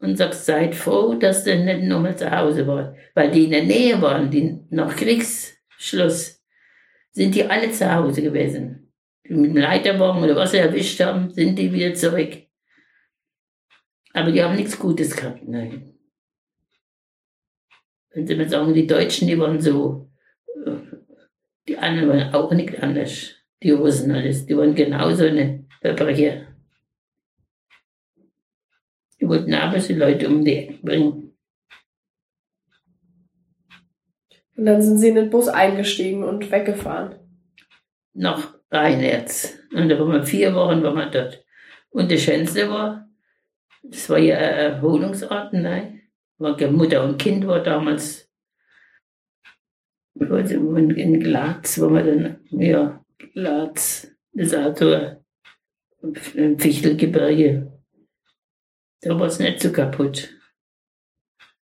[0.00, 2.96] und sagt, seid froh, dass ihr nicht nochmal zu Hause wart.
[3.14, 6.42] Weil die in der Nähe waren, die nach Kriegsschluss,
[7.12, 8.92] sind die alle zu Hause gewesen.
[9.28, 12.36] Die mit dem Leiterwagen oder was sie erwischt haben, sind die wieder zurück.
[14.12, 15.94] Aber die haben nichts Gutes gehabt, nein.
[18.10, 20.10] Wenn Sie mir sagen, die Deutschen, die waren so
[21.68, 23.34] die anderen waren auch nicht anders.
[23.62, 24.46] Die Russen alles.
[24.46, 26.46] Die waren genauso eine Verbrecher.
[29.20, 31.36] Die wollten aber die Leute um die Ecke bringen.
[34.56, 37.16] Und dann sind sie in den Bus eingestiegen und weggefahren.
[38.14, 39.58] Nach Rheinerz.
[39.74, 41.44] Und da waren wir vier Wochen waren wir dort.
[41.90, 43.08] Und das Schönste war,
[43.82, 46.02] das war ja ein Erholungsort, nein.
[46.38, 48.25] Mutter und Kind war damals
[50.18, 53.00] in Glatz, wo man dann, ja,
[53.32, 55.16] Glatz, das Auto
[56.34, 57.72] im Fichtelgebirge.
[59.02, 60.30] Da war es nicht so kaputt.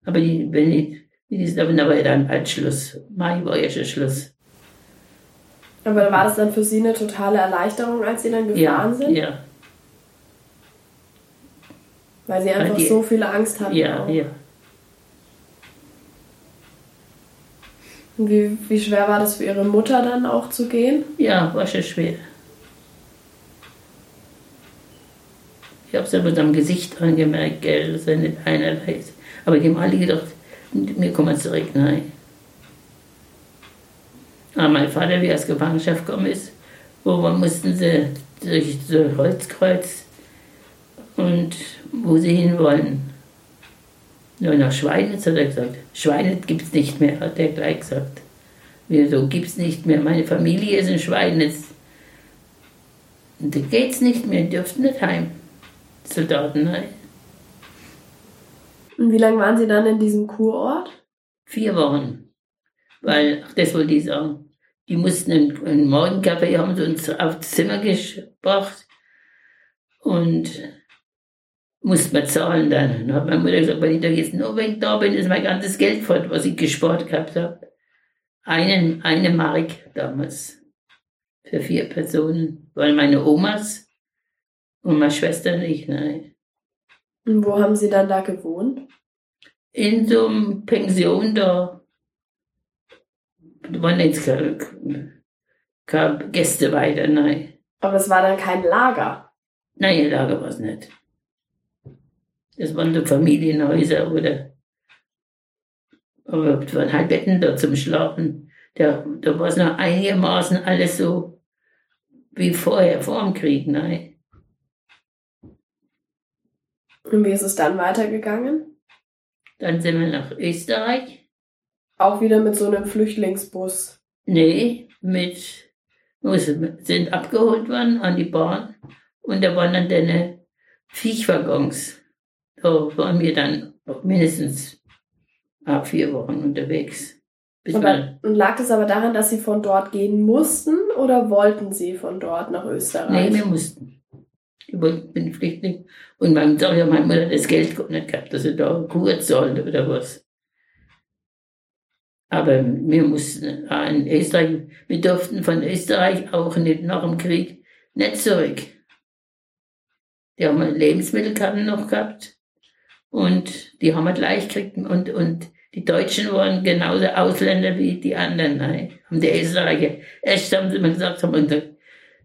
[0.06, 0.97] Aber die, wenn ich,
[1.30, 2.99] die sind aber dann bald Schluss.
[3.15, 4.34] Mai war ja schon Schluss.
[5.84, 9.15] Aber war das dann für Sie eine totale Erleichterung, als Sie dann gefahren ja, sind?
[9.15, 9.43] Ja.
[12.28, 13.75] Weil Sie einfach die, so viel Angst hatten.
[13.75, 14.10] Ja, auch.
[14.10, 14.25] ja.
[18.21, 21.05] Wie, wie schwer war das für Ihre Mutter dann auch zu gehen?
[21.17, 22.15] Ja, war schon schwer.
[25.88, 29.13] Ich habe es aber am Gesicht angemerkt, gell, dass er nicht einer weiß.
[29.45, 30.25] Aber die habe alle gedacht,
[30.73, 32.12] mir kommen zurück, nein.
[34.55, 36.51] Aber mein Vater, wie er aus Gefangenschaft gekommen ist,
[37.05, 38.08] wo wir mussten sie
[38.41, 40.03] durch das Holzkreuz
[41.15, 41.55] und
[41.93, 42.99] wo sie hinwollen.
[44.39, 45.75] Nur nach Schweinitz hat er gesagt.
[45.93, 48.21] Schweinitz gibt es nicht mehr, hat er gleich gesagt.
[48.88, 49.99] Wieso gibt es nicht mehr?
[49.99, 51.65] Meine Familie ist in Schweinitz.
[53.39, 55.32] Und da geht's nicht mehr, dürften nicht heim.
[56.04, 56.86] Soldaten, nein.
[58.97, 60.89] Und wie lange waren Sie dann in diesem Kurort?
[61.45, 62.34] Vier Wochen.
[63.02, 64.49] Weil, ach, das wollte ich sagen.
[64.89, 68.88] Die mussten einen, einen Morgenkaffee haben sie uns aufs Zimmer gebracht
[69.99, 70.49] und
[71.81, 73.07] musste man zahlen dann.
[73.07, 75.43] Dann hat meine Mutter gesagt, wenn ich da jetzt nur wegen da bin, ist mein
[75.43, 77.59] ganzes Geld fort, was ich gespart gehabt habe.
[78.43, 80.57] Einen, eine Mark damals.
[81.43, 82.71] Für vier Personen.
[82.73, 83.87] Weil meine Omas
[84.81, 86.35] und meine Schwester nicht, nein.
[87.25, 88.87] Und wo haben Sie dann da gewohnt?
[89.71, 91.81] In so einem Pension da.
[93.61, 95.23] Da waren jetzt keine,
[95.85, 97.53] keine Gäste weiter, nein.
[97.79, 99.31] Aber es war dann kein Lager.
[99.75, 100.89] Nein, Lager war es nicht.
[102.59, 104.53] Das waren so Familienhäuser oder.
[106.25, 108.51] Aber es waren halt Betten da zum Schlafen.
[108.75, 111.41] Da, da war es noch einigermaßen alles so
[112.31, 114.19] wie vorher, vor dem Krieg, nein.
[117.03, 118.77] Und wie ist es dann weitergegangen?
[119.57, 121.29] Dann sind wir nach Österreich.
[121.97, 124.01] Auch wieder mit so einem Flüchtlingsbus.
[124.25, 125.71] Nee, mit,
[126.21, 128.75] wir sind abgeholt worden an die Bahn
[129.21, 130.45] und da waren dann deine
[130.89, 131.98] Viechwaggons.
[132.61, 134.81] Da waren wir dann mindestens
[135.65, 137.15] ab vier Wochen unterwegs.
[137.73, 141.95] Aber, und lag es aber daran, dass Sie von dort gehen mussten oder wollten Sie
[141.95, 143.29] von dort nach Österreich?
[143.29, 144.01] nee, wir mussten.
[144.65, 145.85] Ich bin Flüchtling.
[146.17, 149.19] Und mein, sag ja, meine Mutter hat das Geld nicht gehabt, dass sie da Kur
[149.19, 150.25] zahlt oder was.
[152.29, 158.17] Aber wir mussten in Österreich, wir durften von Österreich auch nicht nach dem Krieg nicht
[158.17, 158.61] zurück.
[160.37, 162.38] Die haben Lebensmittelkarten noch gehabt
[163.09, 168.15] und die haben wir gleich gekriegt und, und die Deutschen waren genauso Ausländer wie die
[168.15, 169.97] anderen, nein, haben die Österreicher.
[170.21, 171.69] Erst haben sie mir gesagt, haben gesagt,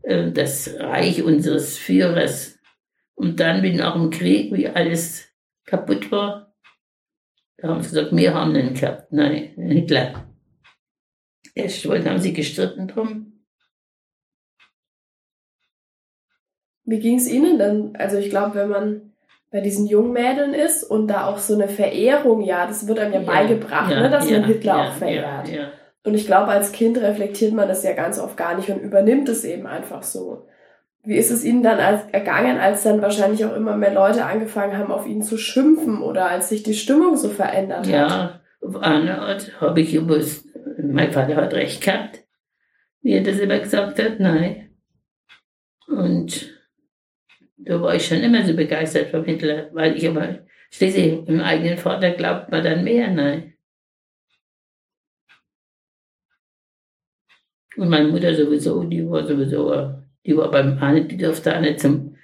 [0.03, 2.59] äh, das Reich unseres Führers.
[3.15, 5.33] Und dann, wie nach dem Krieg, wie alles
[5.65, 6.55] kaputt war,
[7.59, 9.13] da haben sie gesagt, wir haben den gehabt.
[9.13, 10.29] Nein, Hitler.
[11.55, 13.45] Erst wollten, haben sie gestritten drum.
[16.85, 17.97] Wie ging es Ihnen denn?
[17.97, 19.14] Also ich glaube, wenn man
[19.55, 23.13] bei diesen jungen Mädeln ist und da auch so eine Verehrung, ja, das wird einem
[23.13, 25.49] ja, beigebracht, ja, ne, dass man ja, Hitler ja, auch verehrt.
[25.49, 25.69] Ja, ja.
[26.03, 29.29] Und ich glaube, als Kind reflektiert man das ja ganz oft gar nicht und übernimmt
[29.29, 30.49] es eben einfach so.
[31.05, 34.77] Wie ist es Ihnen dann als, ergangen, als dann wahrscheinlich auch immer mehr Leute angefangen
[34.77, 37.87] haben, auf ihn zu schimpfen oder als sich die Stimmung so verändert hat?
[37.87, 38.41] Ja,
[39.61, 40.49] habe ich gewusst,
[40.83, 42.25] mein Vater hat recht gehabt,
[43.03, 44.71] wie er das immer gesagt hat, nein.
[45.87, 46.54] Und
[47.65, 51.79] da war ich schon immer so begeistert vom Hitler, weil ich aber schließlich im eigenen
[51.79, 53.55] Vater glaubt man dann mehr, nein.
[57.77, 61.81] Und meine Mutter sowieso, die war sowieso, die war beim Ahne, die durfte auch nicht
[61.81, 62.17] zum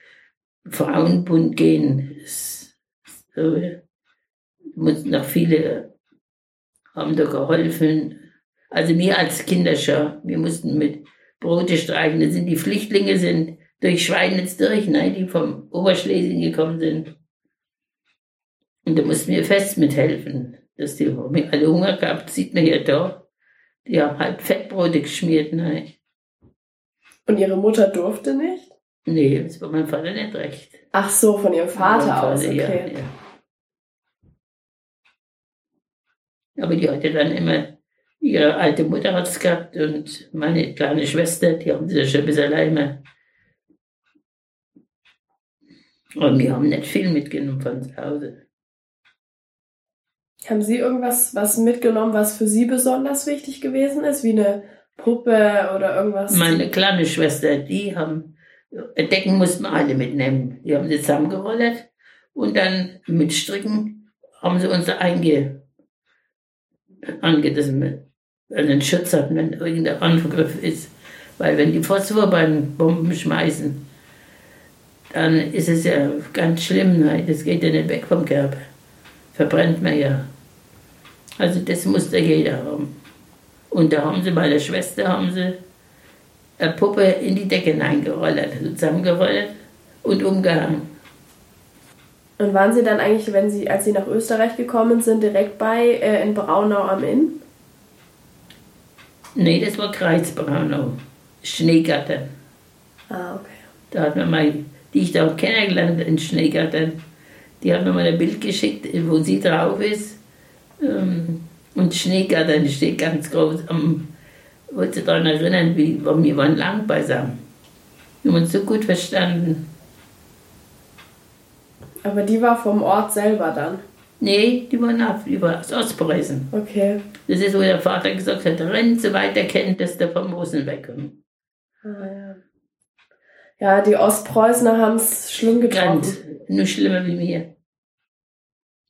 [0.68, 2.16] Frauenbund gehen.
[3.35, 3.61] So,
[4.76, 5.98] mussten noch viele
[6.94, 8.33] haben da geholfen.
[8.68, 11.05] Also mir als Kinder schon, wir mussten mit
[11.40, 12.20] Brote streichen.
[12.20, 17.16] Das sind die Flüchtlinge sind durch Schweinitz durch, nein, die vom Oberschlesien gekommen sind.
[18.84, 20.57] Und da mussten wir fest mithelfen.
[20.76, 23.26] Dass die alle Hunger gehabt, sieht man hier da.
[23.86, 25.92] Die haben halt Fettbrote geschmiert, nein.
[27.26, 28.70] Und Ihre Mutter durfte nicht?
[29.07, 30.72] Nee, das war mein Vater nicht recht.
[30.92, 32.94] Ach so, von Ihrem Vater Mein aus, ja, okay.
[32.94, 33.00] ja.
[36.64, 37.78] Aber die hatte dann immer,
[38.20, 42.20] ihre alte Mutter hat es gehabt und meine kleine Schwester, die haben sie ja schon
[42.20, 43.02] ein bisschen alleine.
[46.16, 48.46] Und wir haben nicht viel mitgenommen von zu Hause.
[50.48, 54.24] Haben Sie irgendwas was mitgenommen, was für Sie besonders wichtig gewesen ist?
[54.24, 54.62] Wie eine
[54.96, 56.36] Puppe oder irgendwas?
[56.36, 58.36] Meine kleine Schwester, die haben,
[58.96, 60.61] Decken mussten wir alle mitnehmen.
[60.64, 61.90] Die haben sie zusammengerollt
[62.32, 65.62] und dann mit Stricken haben sie uns einge,
[67.20, 68.06] angedessen,
[68.52, 70.90] einen Schutz hatten, wenn irgendein Angriff ist.
[71.38, 73.86] Weil wenn die Phosphorbomben schmeißen,
[75.12, 77.00] dann ist es ja ganz schlimm.
[77.00, 77.24] Ne?
[77.26, 78.58] Das geht ja nicht weg vom Körper.
[79.34, 80.24] Verbrennt man ja.
[81.38, 82.96] Also das musste jeder haben.
[83.70, 85.54] Und da haben sie bei der Schwester haben sie
[86.58, 89.48] eine Puppe in die Decke hineingerollt, zusammengerollt
[90.02, 90.82] und umgehangen.
[92.38, 95.86] Und waren Sie dann eigentlich, wenn Sie, als Sie nach Österreich gekommen sind, direkt bei
[95.86, 97.32] äh, in Braunau am Inn?
[99.34, 100.92] Nee, das war Kreis Braunau.
[101.42, 102.28] Schneegattern.
[103.11, 103.50] Ah, okay.
[103.90, 104.54] Da hat man mal,
[104.93, 106.93] die ich da auch kennengelernt in Schneegattern,
[107.62, 110.18] die hat mir mal ein Bild geschickt, wo sie drauf ist.
[110.82, 111.41] Ähm,
[111.74, 114.09] Und Schneegattern steht ganz groß am,
[114.72, 117.38] wollte sich daran erinnern, wie wir waren lang beisammen.
[118.22, 119.66] Wir haben uns so gut verstanden.
[122.03, 123.78] Aber die war vom Ort selber dann.
[124.20, 126.49] Nee, die waren ab, die war aus Ostpreußen.
[126.53, 127.01] Okay.
[127.28, 130.32] Das ist, wo der Vater gesagt hat, renn so weit er kennt, dass der vom
[130.32, 131.12] Russen wegkommt.
[131.82, 132.34] Ah, ja.
[133.61, 136.00] Ja, die Ostpreußner haben es schlimm getroffen.
[136.00, 137.56] Ganz, nur schlimmer wie mir.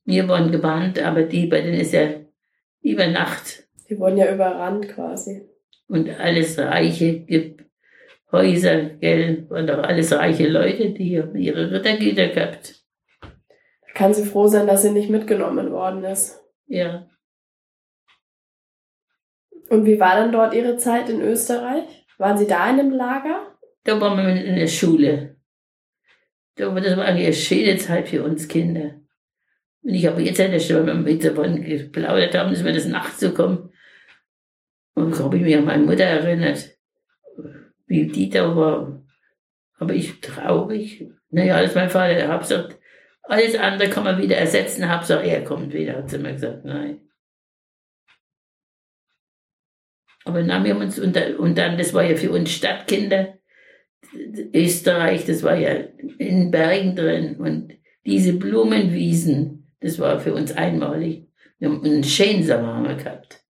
[0.04, 2.08] Wir waren gebannt, aber die, bei denen ist ja
[2.80, 5.48] über Nacht Die wurden ja überrannt quasi.
[5.88, 7.56] und alles reiche Ge-
[8.32, 12.76] Häuser, gell, waren doch alles reiche Leute, die haben ihre Rittergüter gehabt.
[13.20, 16.40] Da kann sie froh sein, dass sie nicht mitgenommen worden ist.
[16.68, 17.08] Ja,
[19.68, 21.84] Und wie war dann dort Ihre Zeit in Österreich?
[22.18, 23.49] Waren Sie da in einem Lager?
[23.84, 25.36] Da waren wir in der Schule.
[26.56, 29.00] Da war das war eigentlich eine schöne Zeit für uns Kinder.
[29.82, 33.20] Und ich habe jetzt an der Stelle mit davon geplaudert haben, dass wir das nachts
[33.20, 33.72] so kommen.
[34.94, 36.76] Und habe ich mich an meine Mutter erinnert,
[37.86, 39.02] wie die da war.
[39.78, 41.08] Aber ich traurig.
[41.30, 42.78] Naja, als mein Vater, hat gesagt,
[43.22, 47.00] alles andere kann man wieder ersetzen, Hauptsache er kommt wieder, hat sie mir gesagt, nein.
[50.24, 53.39] Aber dann wir haben uns, und dann, und dann, das war ja für uns Stadtkinder,
[54.52, 55.70] Österreich, das war ja
[56.18, 57.72] in Bergen drin und
[58.04, 61.28] diese Blumenwiesen, das war für uns einmalig.
[61.58, 63.44] Wir haben einen schönen Sommer haben wir gehabt.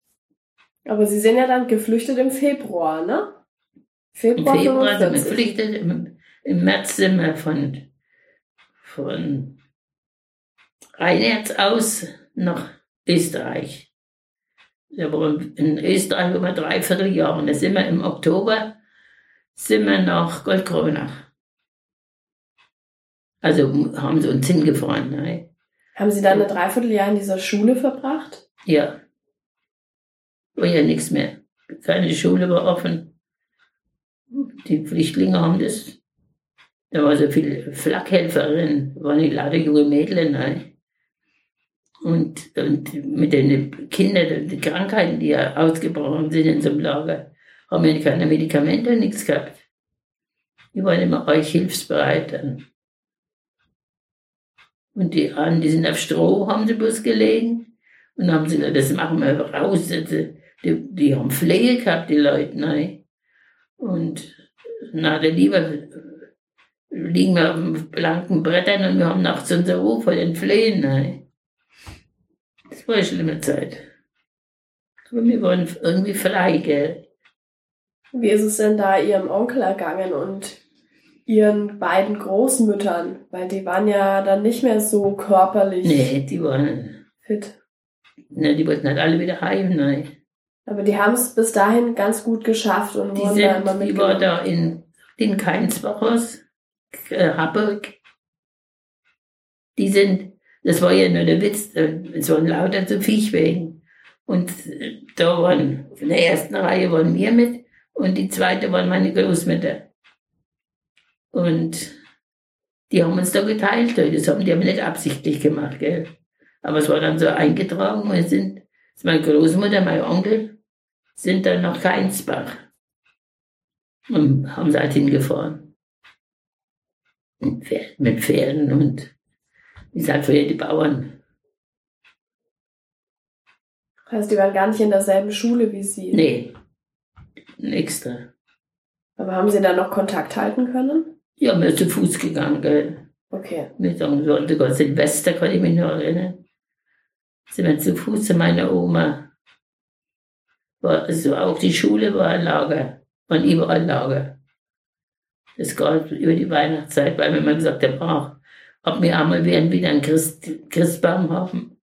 [0.85, 3.35] Aber Sie sind ja dann geflüchtet im Februar, ne?
[3.75, 3.83] Im
[4.13, 5.25] Februar, Februar sind wir 45.
[5.25, 7.91] geflüchtet, im, im März sind wir von,
[8.83, 9.59] von
[10.95, 12.71] Rheinerz aus nach
[13.07, 13.95] Österreich.
[14.91, 18.77] In Österreich über dreiviertel Jahr und da sind wir im Oktober
[19.67, 21.31] sind wir nach Goldkronach.
[23.41, 25.11] Also haben sie uns hingefahren.
[25.11, 25.51] Ne?
[25.97, 28.49] Haben Sie dann ein Dreivierteljahr in dieser Schule verbracht?
[28.65, 29.01] Ja.
[30.55, 31.41] War ja nichts mehr.
[31.83, 33.21] Keine Schule war offen.
[34.67, 35.99] Die Flüchtlinge haben das.
[36.91, 40.33] Da war so viel Flakhelferin, waren die lauter junge Mädchen.
[40.33, 40.73] Ne?
[42.03, 47.31] Und, und mit den Kindern, die Krankheiten, die ja ausgebrochen sind in so einem Lager,
[47.71, 49.57] haben wir keine Medikamente, nichts gehabt.
[50.75, 52.43] Die waren immer euch hilfsbereit.
[54.95, 57.79] Und die anderen, die sind auf Stroh, haben sie bloß gelegen.
[58.17, 59.89] Und haben sie gesagt, das machen wir raus.
[59.89, 62.59] Die, die, die haben Pflege gehabt, die Leute.
[62.59, 63.05] Ne?
[63.77, 64.37] Und
[64.93, 65.89] na, der lieber
[66.91, 70.81] liegen wir auf den blanken Brettern und wir haben nachts unser Ruf vor den Pflegen.
[70.81, 71.29] Ne?
[72.69, 73.79] Das war eine schlimme Zeit.
[75.11, 77.10] Aber wir waren irgendwie frei, gell?
[78.13, 80.59] Wie ist es denn da Ihrem Onkel ergangen und
[81.27, 83.27] Ihren beiden Großmüttern?
[83.31, 87.59] Weil die waren ja dann nicht mehr so körperlich Nee, die waren, fit.
[88.31, 90.05] ne, die wollten halt alle wieder heim, ne?
[90.67, 93.89] Aber die haben es bis dahin ganz gut geschafft und Die, wurden da immer sind,
[93.89, 94.21] die war mitgenommen.
[94.21, 94.83] da in,
[95.17, 96.41] in Keinsbachhaus,
[97.11, 97.95] äh, Hamburg.
[99.79, 100.33] Die sind,
[100.63, 103.83] das war ja nur der Witz, äh, es waren lauter zu Viechwegen.
[104.27, 107.60] Und äh, da waren, in der ersten Reihe waren wir mit
[108.01, 109.93] und die zweite waren meine Großmütter.
[111.33, 111.93] Und
[112.91, 116.09] die haben uns da geteilt, das haben die aber nicht absichtlich gemacht, gell.
[116.63, 118.63] Aber es war dann so eingetragen und sind,
[119.03, 120.63] meine Großmutter, mein Onkel,
[121.15, 122.57] sind dann nach Keinsbach.
[124.09, 125.77] Und haben sie halt hingefahren.
[127.39, 129.15] Mit Pferden, mit Pferden und
[129.93, 131.23] wie gesagt, früher die Bauern.
[134.11, 136.13] heißt, die waren gar nicht in derselben Schule wie Sie.
[136.13, 136.55] Nee,
[137.59, 138.33] ein extra.
[139.17, 141.21] Aber haben Sie da noch Kontakt halten können?
[141.37, 143.11] Ja, wir sind zu Fuß gegangen, gell.
[143.31, 143.71] Okay.
[143.97, 146.45] So, sogar Silvester kann ich mich noch erinnern.
[147.51, 149.31] Sind wir zu Fuß zu meiner Oma.
[150.81, 153.03] War, also auch die Schule war ein Lager.
[153.29, 154.39] Waren überall Lager.
[155.57, 158.37] Das gab über die Weihnachtszeit, weil wir mal gesagt haben, ach,
[158.83, 161.77] ob wir einmal werden wieder einen Christ, Christbaum haben.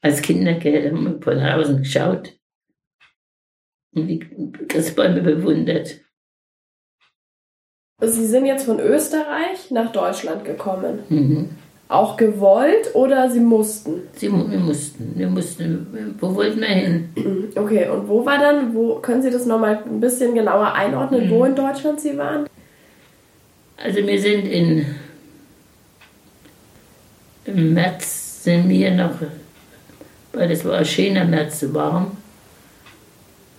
[0.00, 2.32] Als Kinder, gell, haben wir von draußen geschaut.
[3.94, 4.20] Und die
[4.68, 6.00] Christbäume bewundert.
[8.00, 10.98] Sie sind jetzt von Österreich nach Deutschland gekommen.
[11.08, 11.48] Mhm.
[11.88, 14.02] Auch gewollt oder Sie mussten?
[14.14, 17.08] Sie, wir mussten, wir mussten, wo wollten wir hin?
[17.54, 21.30] Okay, und wo war dann, wo können Sie das nochmal ein bisschen genauer einordnen, Mhm.
[21.30, 22.46] wo in Deutschland Sie waren?
[23.76, 24.86] Also wir sind in
[27.44, 29.12] Im März sind wir noch,
[30.32, 32.16] weil das war ein schöner März, warm.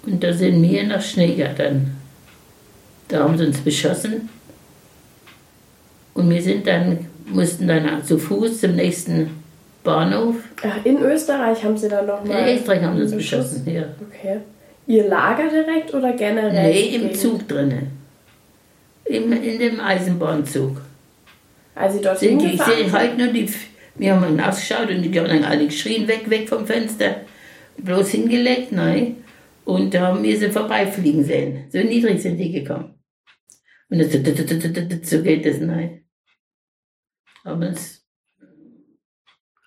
[0.05, 1.95] Und da sind wir nach Schneegattern.
[3.07, 4.29] Da haben sie uns beschossen.
[6.13, 9.29] Und wir sind dann, mussten dann zu Fuß zum nächsten
[9.83, 10.35] Bahnhof.
[10.63, 12.47] Ach, in Österreich haben sie dann nochmal.
[12.47, 13.83] In Österreich haben sie uns beschossen, ja.
[14.09, 14.39] Okay.
[14.87, 16.71] Ihr Lager direkt oder generell?
[16.71, 17.87] Nee, im Zug drinnen.
[19.05, 20.81] Im, in dem Eisenbahnzug.
[21.75, 23.51] Also dort sind die, hingefahren sind halt nur die,
[23.95, 27.17] wir haben hinausgeschaut und die haben dann alle geschrien, weg, weg vom Fenster.
[27.77, 29.17] Bloß hingelegt, nein.
[29.65, 31.69] Und da haben wir sie vorbeifliegen sehen.
[31.71, 32.99] So niedrig sind die gekommen.
[33.89, 34.11] Und das,
[35.09, 36.05] so geht das, nein.
[37.43, 38.05] Aber es,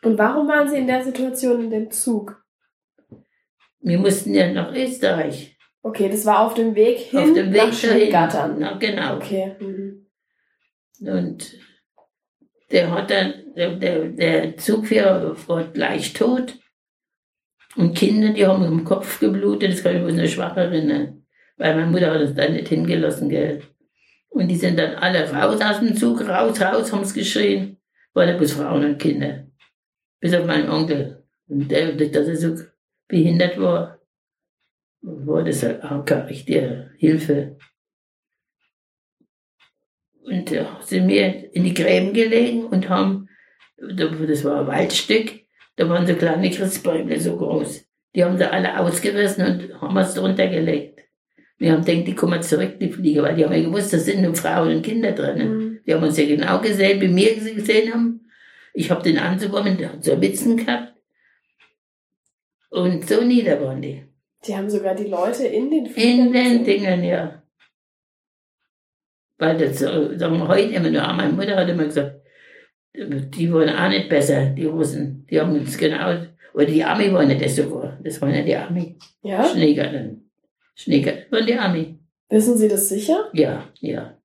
[0.02, 2.44] Und warum waren Sie in der Situation in dem Zug?
[3.80, 5.56] wir mussten ja nach Österreich.
[5.82, 7.72] Okay, das war auf dem Weg hin auf dem Weg nach.
[7.72, 8.56] Schneegattern.
[8.58, 9.16] Na, genau.
[9.16, 9.56] Okay.
[9.60, 10.06] Mhm.
[11.00, 11.54] Und
[12.70, 16.58] der hat dann, der, der, der Zugführer war gleich tot.
[17.78, 21.24] Und Kinder, die haben im Kopf geblutet, das kann ich bloß nur schwach erinnern.
[21.58, 23.62] Weil meine Mutter hat uns dann nicht hingelassen, gell.
[24.30, 27.76] Und die sind dann alle raus aus dem Zug, raus, raus, haben es geschrien.
[28.14, 29.46] Waren bloß Frauen und Kinder.
[30.18, 31.24] Bis auf meinen Onkel.
[31.46, 32.64] Und der, durch dass er so
[33.06, 34.00] behindert war,
[35.00, 37.58] war das halt auch keine richtige Hilfe.
[40.24, 43.28] Und da sind wir in die Gräben gelegen und haben,
[43.76, 45.47] das war ein Waldstück,
[45.78, 47.86] da waren so kleine Christbäume so groß.
[48.14, 51.00] Die haben sie alle ausgerissen und haben es drunter gelegt.
[51.56, 54.22] Wir haben gedacht, die kommen zurück, die Flieger, weil die haben ja gewusst, da sind
[54.22, 55.38] nur Frauen und Kinder drin.
[55.48, 55.80] Mhm.
[55.86, 58.28] Die haben uns ja genau gesehen, wie wir sie gesehen haben.
[58.74, 60.94] Ich habe den anzukommen, der hat so Witzen gehabt.
[62.70, 64.04] Und so nieder waren die.
[64.46, 66.64] Die haben sogar die Leute in den In Fliegern den.
[66.64, 67.42] Dingen, ja.
[69.38, 72.17] Weil das so- sagen wir heute immer nur, meine Mutter hat immer gesagt,
[73.06, 75.26] die waren auch nicht besser, die Russen.
[75.30, 77.98] Die haben uns genau, oder die Army waren nicht das so war.
[78.02, 78.96] Das waren ja die Army.
[79.22, 79.44] Ja?
[79.44, 80.30] Schneegarten.
[80.74, 81.98] Schneegarten waren die Army.
[82.28, 83.30] Wissen Sie das sicher?
[83.32, 84.18] Ja, ja.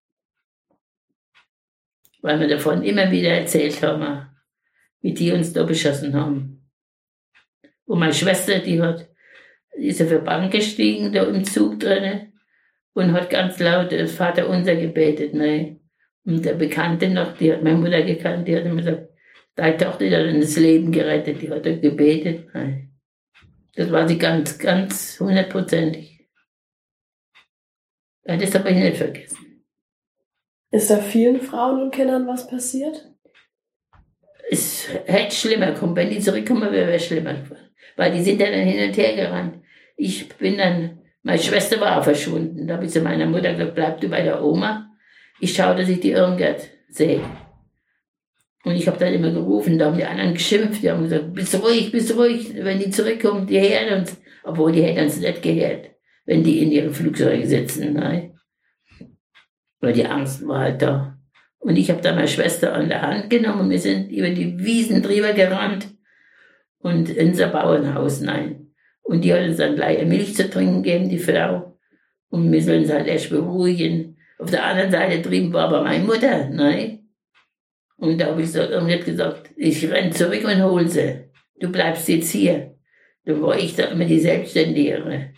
[2.21, 4.27] Weil wir davon immer wieder erzählt haben,
[5.01, 6.69] wie die uns da beschossen haben.
[7.85, 9.07] Und meine Schwester, die hat,
[9.77, 12.31] die ist auf der Bank gestiegen, da im Zug drinne
[12.93, 15.79] und hat ganz laut das Vater unser gebetet, ne.
[16.25, 19.09] Und der Bekannte noch, die hat meine Mutter gekannt, die hat immer gesagt,
[19.55, 22.47] deine Tochter die hat uns das Leben gerettet, die hat gebetet.
[23.75, 26.27] Das war sie ganz, ganz hundertprozentig.
[28.23, 29.65] Das habe ich nicht vergessen.
[30.71, 33.09] Ist da vielen Frauen und Kindern was passiert?
[34.49, 35.95] Es hätte schlimmer kommen.
[35.95, 37.69] Wenn die zurückkommen, wäre es schlimmer geworden.
[37.95, 39.63] Weil die sind ja dann hin und her gerannt.
[39.97, 42.65] Ich bin dann, meine Schwester war auch verschwunden.
[42.65, 44.82] Da habe ich zu meiner Mutter gesagt, bleib du bei der Oma.
[45.43, 47.19] Ich schaue, dass ich die Irmgard sehe.
[48.63, 51.61] Und ich habe dann immer gerufen, da haben die anderen geschimpft, die haben gesagt, bist
[51.61, 54.17] ruhig, bist ruhig, wenn die zurückkommen, die hören uns.
[54.45, 55.91] Obwohl die hätten uns nicht gehört,
[56.25, 57.93] wenn die in ihren Flugzeugen sitzen.
[57.93, 58.39] Nein.
[59.81, 61.17] Weil die Angst war halt da.
[61.59, 64.57] Und ich habe dann meine Schwester an der Hand genommen und wir sind über die
[64.59, 65.87] Wiesen drüber gerannt
[66.79, 68.73] und in unser Bauernhaus nein.
[69.01, 71.77] Und die hat uns dann gleich Milch zu trinken gegeben, die Frau.
[72.29, 74.17] Und wir sollen uns halt erst beruhigen.
[74.43, 77.07] Auf der anderen Seite drüben war aber meine Mutter, nein.
[77.95, 81.31] Und da habe ich so, irgendwie gesagt, ich renn zurück und hol sie.
[81.61, 82.77] Du bleibst jetzt hier.
[83.23, 85.33] Da war ich da immer die Selbstständigere.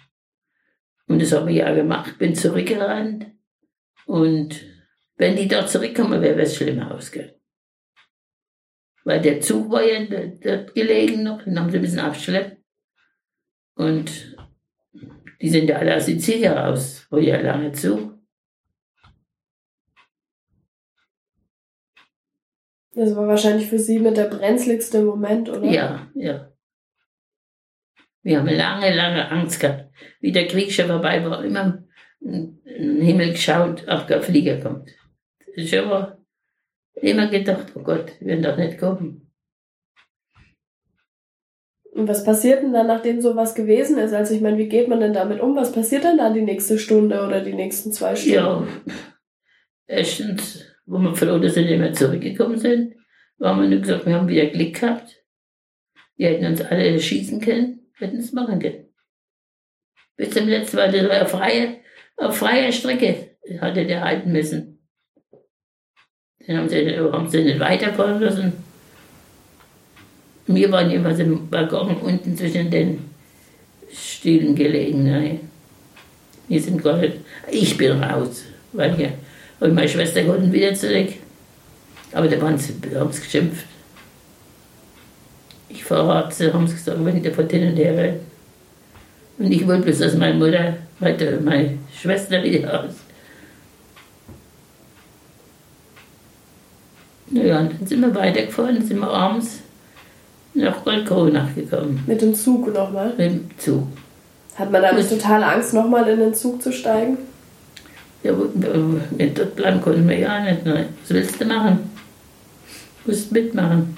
[1.08, 3.28] Und das habe ich ja gemacht, bin zurückgerannt.
[4.08, 4.60] Und
[5.18, 7.36] wenn die dort zurückkommen, wäre es schlimmer ausgegangen.
[9.04, 12.58] Weil der Zug war ja dort- gelegen noch, den haben sie ein bisschen abgeschleppt.
[13.76, 14.36] Und
[15.42, 18.15] die sind ja alle aus Sizilien raus, war ja lange Zug.
[22.96, 25.66] Das war wahrscheinlich für Sie mit der brenzligste Moment, oder?
[25.66, 26.52] Ja, ja.
[28.24, 29.92] Wir haben lange, lange Angst gehabt.
[30.22, 31.84] Wie der Krieg schon vorbei war, immer
[32.22, 34.90] in den Himmel geschaut, ob der Flieger kommt.
[35.56, 36.24] Ich habe
[36.96, 39.32] immer gedacht, oh Gott, wir werden doch nicht kommen.
[41.92, 44.14] Und was passiert denn dann, nachdem sowas gewesen ist?
[44.14, 45.56] Also ich meine, wie geht man denn damit um?
[45.56, 48.34] Was passiert denn dann die nächste Stunde oder die nächsten zwei Stunden?
[48.34, 48.68] Ja,
[49.86, 52.96] erstens, wo wir froh, dass sie nicht mehr zurückgekommen sind,
[53.38, 55.24] waren wir nur gesagt, wir haben wieder Glück gehabt.
[56.18, 58.86] Die hätten uns alle schießen können, hätten es machen können.
[60.16, 61.76] Bis zum letzten Mal, das war auf freier,
[62.18, 64.80] auf freier Strecke, hatte der halten müssen.
[66.48, 68.54] Dann haben sie, haben sie nicht weiterfahren lassen.
[70.48, 73.10] Wir waren jedenfalls im Waggon unten zwischen den
[73.92, 75.04] Stühlen gelegen.
[75.04, 75.40] Ne?
[76.48, 77.14] Wir sind nicht,
[77.52, 79.14] ich bin raus, weil wir,
[79.60, 81.10] und meine Schwester konnten wieder zurück.
[82.12, 83.66] Aber da waren sie, haben sie geschimpft.
[85.70, 88.20] ich verrate, haben sie gesagt, wenn ich davon hin und her will.
[89.38, 92.94] Und ich wollte bloß, dass meine Mutter, meine, meine Schwester wieder aus.
[97.28, 99.60] Naja, und dann sind wir weitergefahren, dann sind wir abends
[100.54, 102.02] nach Goldkronach gekommen.
[102.08, 103.10] Mit dem Zug nochmal?
[103.18, 103.88] Mit dem Zug.
[104.56, 107.18] Hat man da nicht total Angst, nochmal in den Zug zu steigen?
[108.26, 108.34] Ja,
[109.12, 110.66] nicht dort bleiben konnten wir ja nicht.
[110.66, 110.98] Nein.
[111.00, 111.92] Was willst du machen?
[113.04, 113.96] Du musst mitmachen.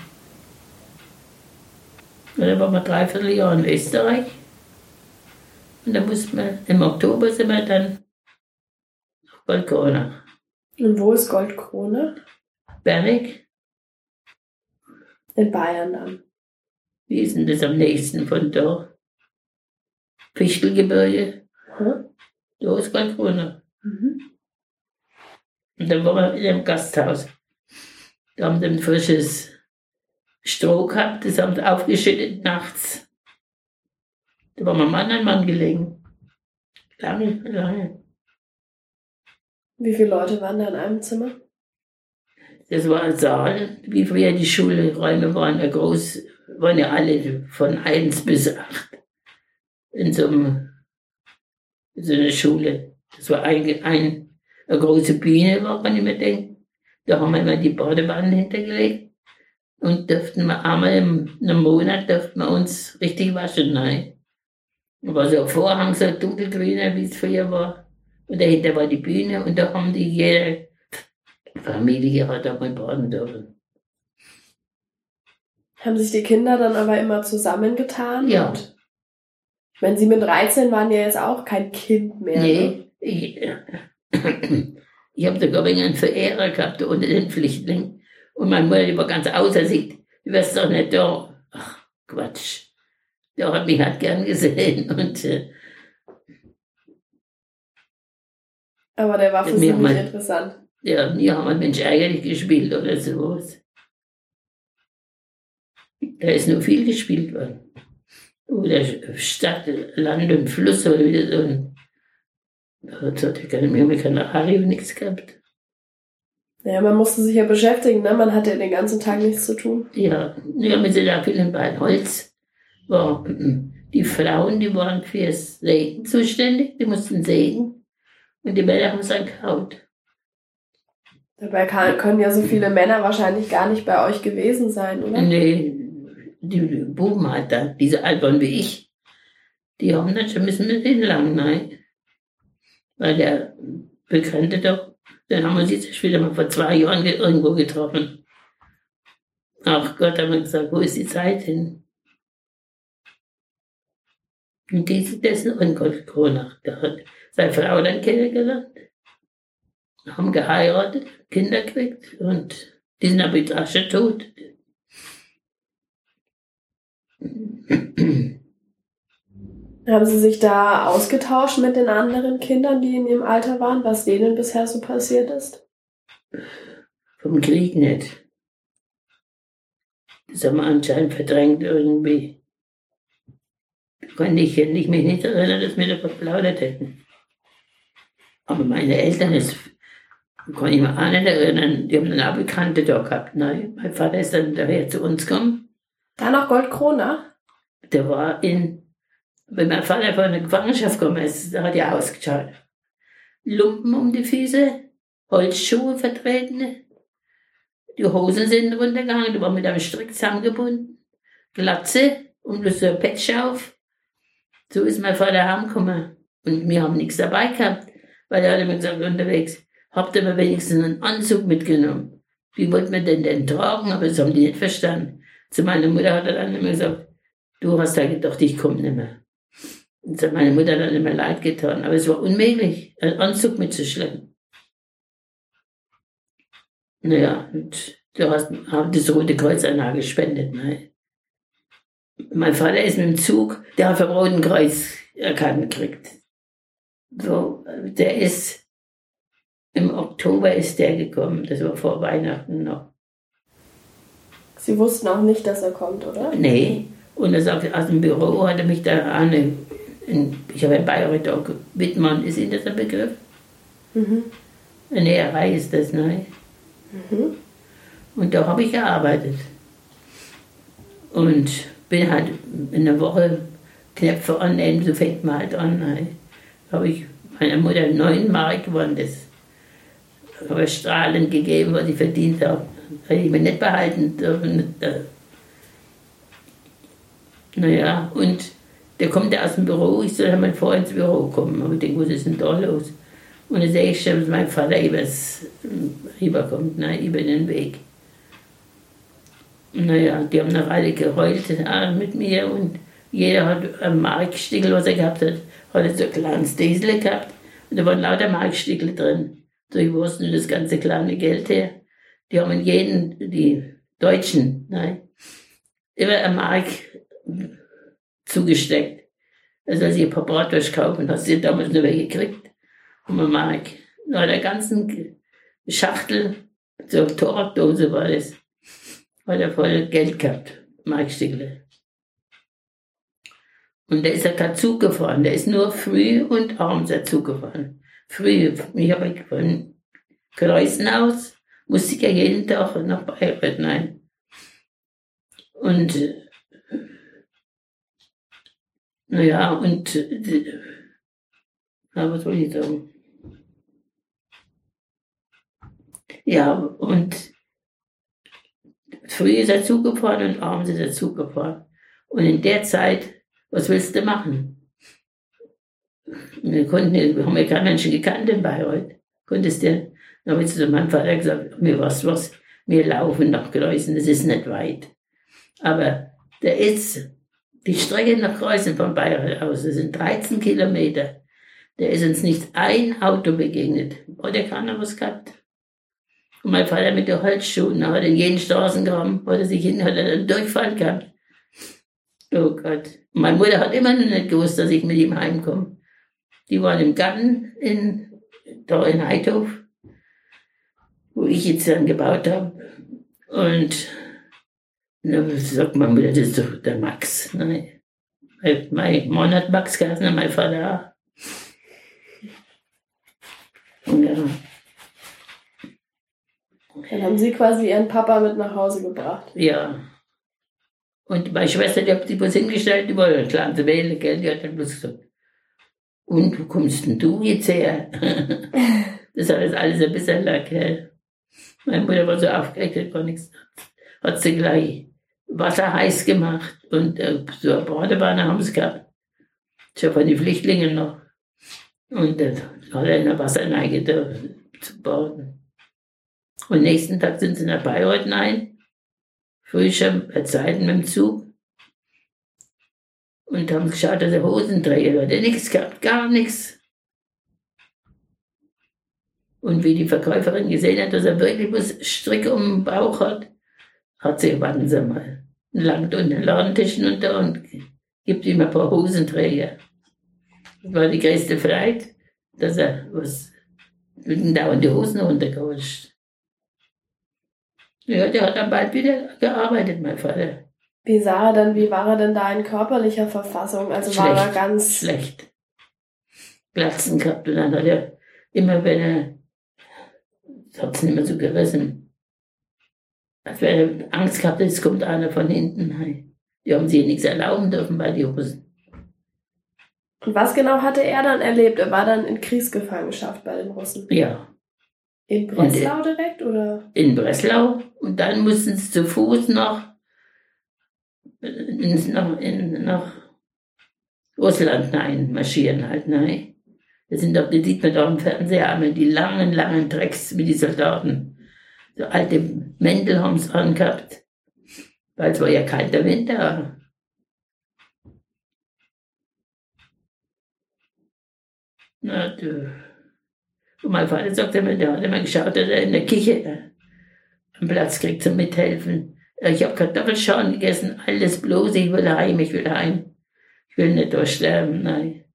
[2.36, 4.26] Und dann waren wir dreiviertel Jahr in Österreich.
[5.86, 8.04] Und dann mussten wir, im Oktober sind wir dann
[9.24, 10.22] nach Goldkrone.
[10.78, 12.18] Und wo ist Goldkrone?
[12.84, 13.48] Berg.
[15.36, 16.24] In Bayern dann.
[17.08, 18.94] Wie ist denn das am nächsten von da?
[20.36, 21.48] Fichtelgebirge.
[21.78, 22.10] Hm?
[22.60, 23.57] Da ist Goldkrone.
[23.88, 24.32] Mhm.
[25.80, 27.28] Und dann waren wir in einem Gasthaus.
[28.36, 29.52] Da haben sie ein frisches
[30.42, 33.08] Stroh gehabt, das haben sie aufgeschüttet nachts.
[34.56, 36.04] Da war mein Mann ein Mann gelegen.
[37.00, 38.04] Lange, lange.
[39.78, 41.40] Wie viele Leute waren da in einem Zimmer?
[42.70, 46.24] Das war ein Saal, wie früher die Schulräume waren, ja groß,
[46.58, 48.98] waren ja alle von eins bis acht
[49.92, 50.70] in so, einem,
[51.94, 52.97] in so einer Schule.
[53.16, 56.66] Das war ein, ein, eine große Bühne, war, kann ich mir denken.
[57.06, 59.14] Da haben wir immer die Badewanne hintergelegt
[59.80, 63.74] und dürften wir einmal im, einem Monat dürften wir uns richtig waschen.
[63.74, 64.14] Nein.
[65.02, 67.88] Da war so ein Vorhang, so dunkelgrüner, wie es früher war.
[68.28, 70.68] Und dahinter war die Bühne und da haben die jede
[71.64, 73.60] Familie hat da mal baden dürfen.
[75.78, 78.28] Haben sich die Kinder dann aber immer zusammengetan?
[78.28, 78.54] Ja.
[79.74, 82.42] ich meine, sie mit 13 waren ja jetzt auch kein Kind mehr.
[82.42, 82.68] Nee.
[82.68, 82.87] Ne?
[83.08, 83.40] Ich,
[85.14, 88.02] ich habe sogar wegen einen Verehrer gehabt unter den Flüchtlingen.
[88.34, 89.98] Und meine Mutter, war ganz außer sich.
[90.26, 91.42] Du wirst doch nicht da.
[91.52, 92.68] Ach, Quatsch.
[93.38, 94.92] Der hat mich halt gern gesehen.
[95.00, 95.50] Und, äh,
[98.96, 100.60] Aber der war für sie nicht interessant.
[100.82, 103.62] Ja, nie haben wir Mensch ärgerlich gespielt oder sowas.
[106.00, 107.72] Da ist nur viel gespielt worden.
[108.48, 108.84] Oder
[109.16, 111.77] Stadt, Land und Fluss oder wieder so ein
[112.82, 115.40] Jetzt hat ich keine, wir keine Haare und nichts gehabt.
[116.64, 118.14] Ja, man musste sich ja beschäftigen, ne?
[118.14, 119.88] Man hatte den ganzen Tag nichts zu tun.
[119.94, 122.36] Ja, ja wir sind auch viel in Bad Holz.
[122.88, 123.26] War,
[123.94, 127.86] die Frauen, die waren fürs Sägen zuständig, die mussten sägen.
[128.44, 129.88] Und die Männer haben es angehaut.
[131.38, 135.22] Dabei kann, können ja so viele Männer wahrscheinlich gar nicht bei euch gewesen sein, oder?
[135.22, 135.76] Nee,
[136.42, 138.92] die, die Buben halt da, diese Albern wie ich,
[139.80, 141.77] die haben dann schon müssen mit hinlangen, nein.
[142.98, 143.56] Weil der
[144.08, 144.96] Bekannte doch,
[145.30, 148.26] den haben wir sich wieder mal vor zwei Jahren irgendwo getroffen.
[149.64, 151.84] Ach Gott, haben wir gesagt, wo ist die Zeit hin?
[154.72, 156.06] Und diese, dessen Onkel
[156.66, 157.00] der hat
[157.32, 158.68] seine Frau dann kennengelernt,
[160.08, 164.26] haben geheiratet, Kinder gekriegt und die sind aber auch schon tot.
[169.88, 174.04] Haben Sie sich da ausgetauscht mit den anderen Kindern, die in Ihrem Alter waren, was
[174.04, 175.66] denen bisher so passiert ist?
[177.20, 178.24] Vom Krieg nicht.
[180.28, 182.44] Das haben wir anscheinend verdrängt irgendwie.
[184.18, 187.06] Kann ich mich nicht erinnern, dass wir da verplaudert hätten.
[188.46, 189.56] Aber meine Eltern, das
[190.54, 193.36] kann ich mir auch nicht erinnern, die haben dann auch Bekannte da gehabt.
[193.36, 195.70] Nein, mein Vater ist dann daher zu uns gekommen.
[196.18, 197.36] Da noch Goldkrone?
[197.92, 198.87] Der war in
[199.48, 202.50] wenn mein Vater von der Gefangenschaft gekommen ist, da hat er ausgeschaut.
[203.44, 204.82] Lumpen um die Füße,
[205.30, 206.88] Holzschuhe vertreten,
[207.98, 211.04] die Hosen sind runtergegangen, die waren mit einem Strick zusammengebunden,
[211.54, 213.76] Glatze und bloß so ein Patch auf.
[214.72, 216.18] So ist mein Vater heimgekommen.
[216.46, 217.88] Und wir haben nichts dabei gehabt,
[218.30, 222.24] weil er hat immer gesagt, unterwegs, habt ihr mir wenigstens einen Anzug mitgenommen.
[222.56, 223.92] Wie wollt man denn denn tragen?
[223.92, 225.24] Aber das haben die nicht verstanden.
[225.50, 227.08] Zu meiner Mutter hat er dann immer gesagt,
[227.62, 229.22] du hast ja gedacht, ich komme nicht mehr.
[230.08, 231.84] Und hat meine Mutter dann immer leid getan.
[231.84, 234.34] Aber es war unmöglich, einen Anzug mitzuschleppen.
[237.02, 240.54] Naja, und du hast haben das Rote Kreuz einmal gespendet.
[240.54, 240.92] Ne?
[242.34, 246.08] Mein Vater ist mit dem Zug, der hat vom Roten Kreuz erkannt gekriegt.
[247.22, 248.66] So, der ist,
[249.74, 252.94] im Oktober ist der gekommen, das war vor Weihnachten noch.
[254.56, 256.34] Sie wussten auch nicht, dass er kommt, oder?
[256.34, 256.86] Nee,
[257.16, 259.12] und sagt, aus dem Büro hat er mich da
[260.08, 263.12] in, ich habe in Bayreuth auch, Wittmann, ist Ihnen das ein Begriff?
[263.94, 264.24] Mhm.
[264.90, 266.26] Eine Näherei ist das, ne?
[266.92, 267.36] Mhm.
[268.16, 269.36] Und da habe ich gearbeitet.
[271.14, 271.50] Und
[271.90, 272.30] bin halt
[272.72, 273.40] in der Woche
[273.96, 276.08] Knöpfe annehmen, so fängt man halt an.
[276.72, 277.06] Habe ich
[277.40, 279.10] meiner Mutter neun Mark gewonnen, das
[280.50, 282.62] habe ich strahlend gegeben, was ich verdient habe.
[283.08, 284.76] Hätte ich mir nicht behalten dürfen.
[287.56, 288.52] Naja, und
[289.00, 291.62] der kommt ja aus dem Büro, ich soll mal vor ins Büro kommen.
[291.62, 292.92] Aber ich denke, was ist denn da los?
[293.50, 295.46] Und dann sehe ich schon, dass mein Vater übers,
[296.20, 297.78] rüberkommt, ne, über den Weg.
[299.74, 301.44] Naja, die haben eine Weile geheult
[301.98, 302.80] mit mir und
[303.12, 305.36] jeder hat einen Markstickel, was er gehabt hat,
[305.74, 307.34] hat er so ein kleines Diesel gehabt
[307.70, 309.44] und da waren lauter Markstickel drin.
[309.72, 311.72] So, ich wusste nur das ganze kleine Geld her.
[312.32, 313.64] Die haben jeden, die
[314.00, 315.02] Deutschen, nein,
[315.96, 316.66] immer eine Mark
[318.28, 319.08] zugesteckt.
[319.66, 322.52] Also als ich ein paar Bratwurst kaufen, hast du damals nur welche gekriegt.
[323.08, 323.70] Um eine Mark.
[324.08, 325.18] Nach der ganzen
[325.68, 326.36] Schachtel,
[326.88, 328.34] so Tortdose war das,
[329.26, 331.66] hat er voll Geld gehabt, Markstückle.
[333.90, 337.26] Und da ist er kein Zug gefahren, der ist nur früh und abends der Zug
[337.26, 337.82] gefahren.
[338.10, 339.76] Früh, ich habe von
[340.36, 344.02] Kreuzenhaus, musste ich ja jeden Tag nach Bayreuth rein.
[345.54, 345.96] Und
[349.08, 349.96] naja, und
[351.94, 352.94] na, was soll ich sagen?
[356.26, 357.34] Ja, und
[359.08, 361.66] früh ist er Zug gefahren und abends ist er Zug gefahren.
[362.10, 363.14] Und in der Zeit,
[363.50, 364.70] was willst du machen?
[366.42, 368.96] Wir konnten, wir haben ja keinen Menschen gekannt in Bayreuth.
[369.26, 369.92] Konntest du,
[370.26, 372.34] dann habe ich zu meinem Vater gesagt, mir was, was,
[372.66, 374.90] wir laufen nach Kreuzen, das ist nicht weit.
[375.62, 377.10] Aber der ist
[377.66, 381.22] die Strecke nach Kreuzen von Bayreuth aus, das sind 13 Kilometer.
[381.78, 383.98] Da ist uns nicht ein Auto begegnet.
[384.18, 385.32] Oder keiner was gehabt.
[386.44, 389.94] Und mein Vater mit den Holzschuhen, hat in jeden Straßengraben, wo er sich hin hat,
[389.94, 391.12] einen Durchfall gehabt.
[392.32, 392.90] Oh Gott.
[393.14, 395.78] Und meine Mutter hat immer noch nicht gewusst, dass ich mit ihm heimkomme.
[396.50, 398.22] Die waren im Garten in,
[398.66, 399.50] da in Heidhof,
[401.14, 402.58] wo ich jetzt dann gebaut habe.
[403.28, 403.88] Und
[405.12, 407.34] dann sagt meine Mutter, das ist doch der Max.
[407.34, 407.82] Nein.
[408.72, 410.94] Mein Mann hat Max geheißen, mein Vater
[413.86, 413.94] auch.
[413.94, 414.16] Ja.
[416.90, 419.32] Dann haben Sie quasi Ihren Papa mit nach Hause gebracht.
[419.36, 419.80] Ja.
[421.06, 424.30] Und meine Schwester, die hat sich bloß hingestellt, die war eine kleine Wähle, gell, die
[424.30, 425.00] hat dann bloß gesagt,
[426.06, 427.90] und wo kommst denn du jetzt her?
[429.14, 430.92] das hat jetzt alles ein bisschen lang, gell.
[431.66, 433.32] Meine Mutter war so aufgeregt, hat gar nichts.
[434.02, 434.88] Hat sie gleich
[435.28, 438.86] Wasser heiß gemacht und äh, so eine Badewanne haben sie gehabt.
[439.78, 441.02] Schon von den Flüchtlingen noch.
[441.90, 442.36] Und dann
[442.74, 445.52] hat er in der Wasserneige da zu baden.
[446.50, 448.58] Und nächsten Tag sind sie nach Bayreuth rein,
[449.44, 451.28] früh schon bei Zeiten mit dem Zug.
[453.26, 455.12] Und haben geschaut, dass er Hosenträger hat.
[455.12, 456.58] Er nichts gehabt, gar nichts.
[459.42, 463.30] Und wie die Verkäuferin gesehen hat, dass er wirklich was Strick um den Bauch hat,
[464.00, 467.44] hat sie, warten Sie mal, langt unter den Ladentisch hinunter und
[468.06, 469.58] gibt ihm ein paar Hosenträger.
[470.64, 471.86] Das war die größte Freude,
[472.34, 473.32] dass er was
[473.96, 475.94] mit den dauernden Hosen runtergerutscht.
[477.86, 480.44] Ja, der hat dann bald wieder gearbeitet, mein Vater.
[480.84, 483.72] Wie sah er denn, wie war er denn da in körperlicher Verfassung?
[483.72, 484.80] Also schlecht, war er ganz.
[484.80, 485.32] Schlecht.
[486.54, 487.98] Platzen gehabt und dann hat er
[488.32, 491.87] immer, wenn er, hat es nicht mehr so gerissen.
[493.42, 496.06] Er Angst gehabt hat, es kommt einer von hinten.
[496.46, 498.46] Die haben sich nichts erlauben dürfen bei den Hosen.
[500.06, 501.60] Und was genau hatte er dann erlebt?
[501.60, 503.88] Er war dann in Kriegsgefangenschaft bei den Russen.
[503.90, 504.28] Ja.
[505.08, 506.70] In Breslau direkt oder?
[506.74, 507.60] In Breslau.
[507.80, 509.64] Und dann mussten sie zu Fuß noch
[511.22, 512.94] in, nach, in, nach
[514.18, 516.36] Russland nein, marschieren halt, nein.
[516.90, 520.34] Das sind doch, die sieht man doch im Fernseher die langen, langen Drecks mit die
[520.34, 521.17] Soldaten.
[521.78, 522.20] So alte
[522.58, 524.04] Mäntel haben sie angehabt.
[524.96, 526.60] Weil es war ja kalter Winter.
[531.82, 532.52] Na, du.
[533.62, 536.52] Und mein Vater sagte mir, der hat immer geschaut, dass er in der Küche
[537.40, 538.98] einen Platz kriegt zum Mithelfen.
[539.20, 542.96] Ich habe Kartoffelschalen gegessen, alles bloß, ich will heim, ich will heim.
[543.50, 545.06] Ich will nicht durchsterben, nein.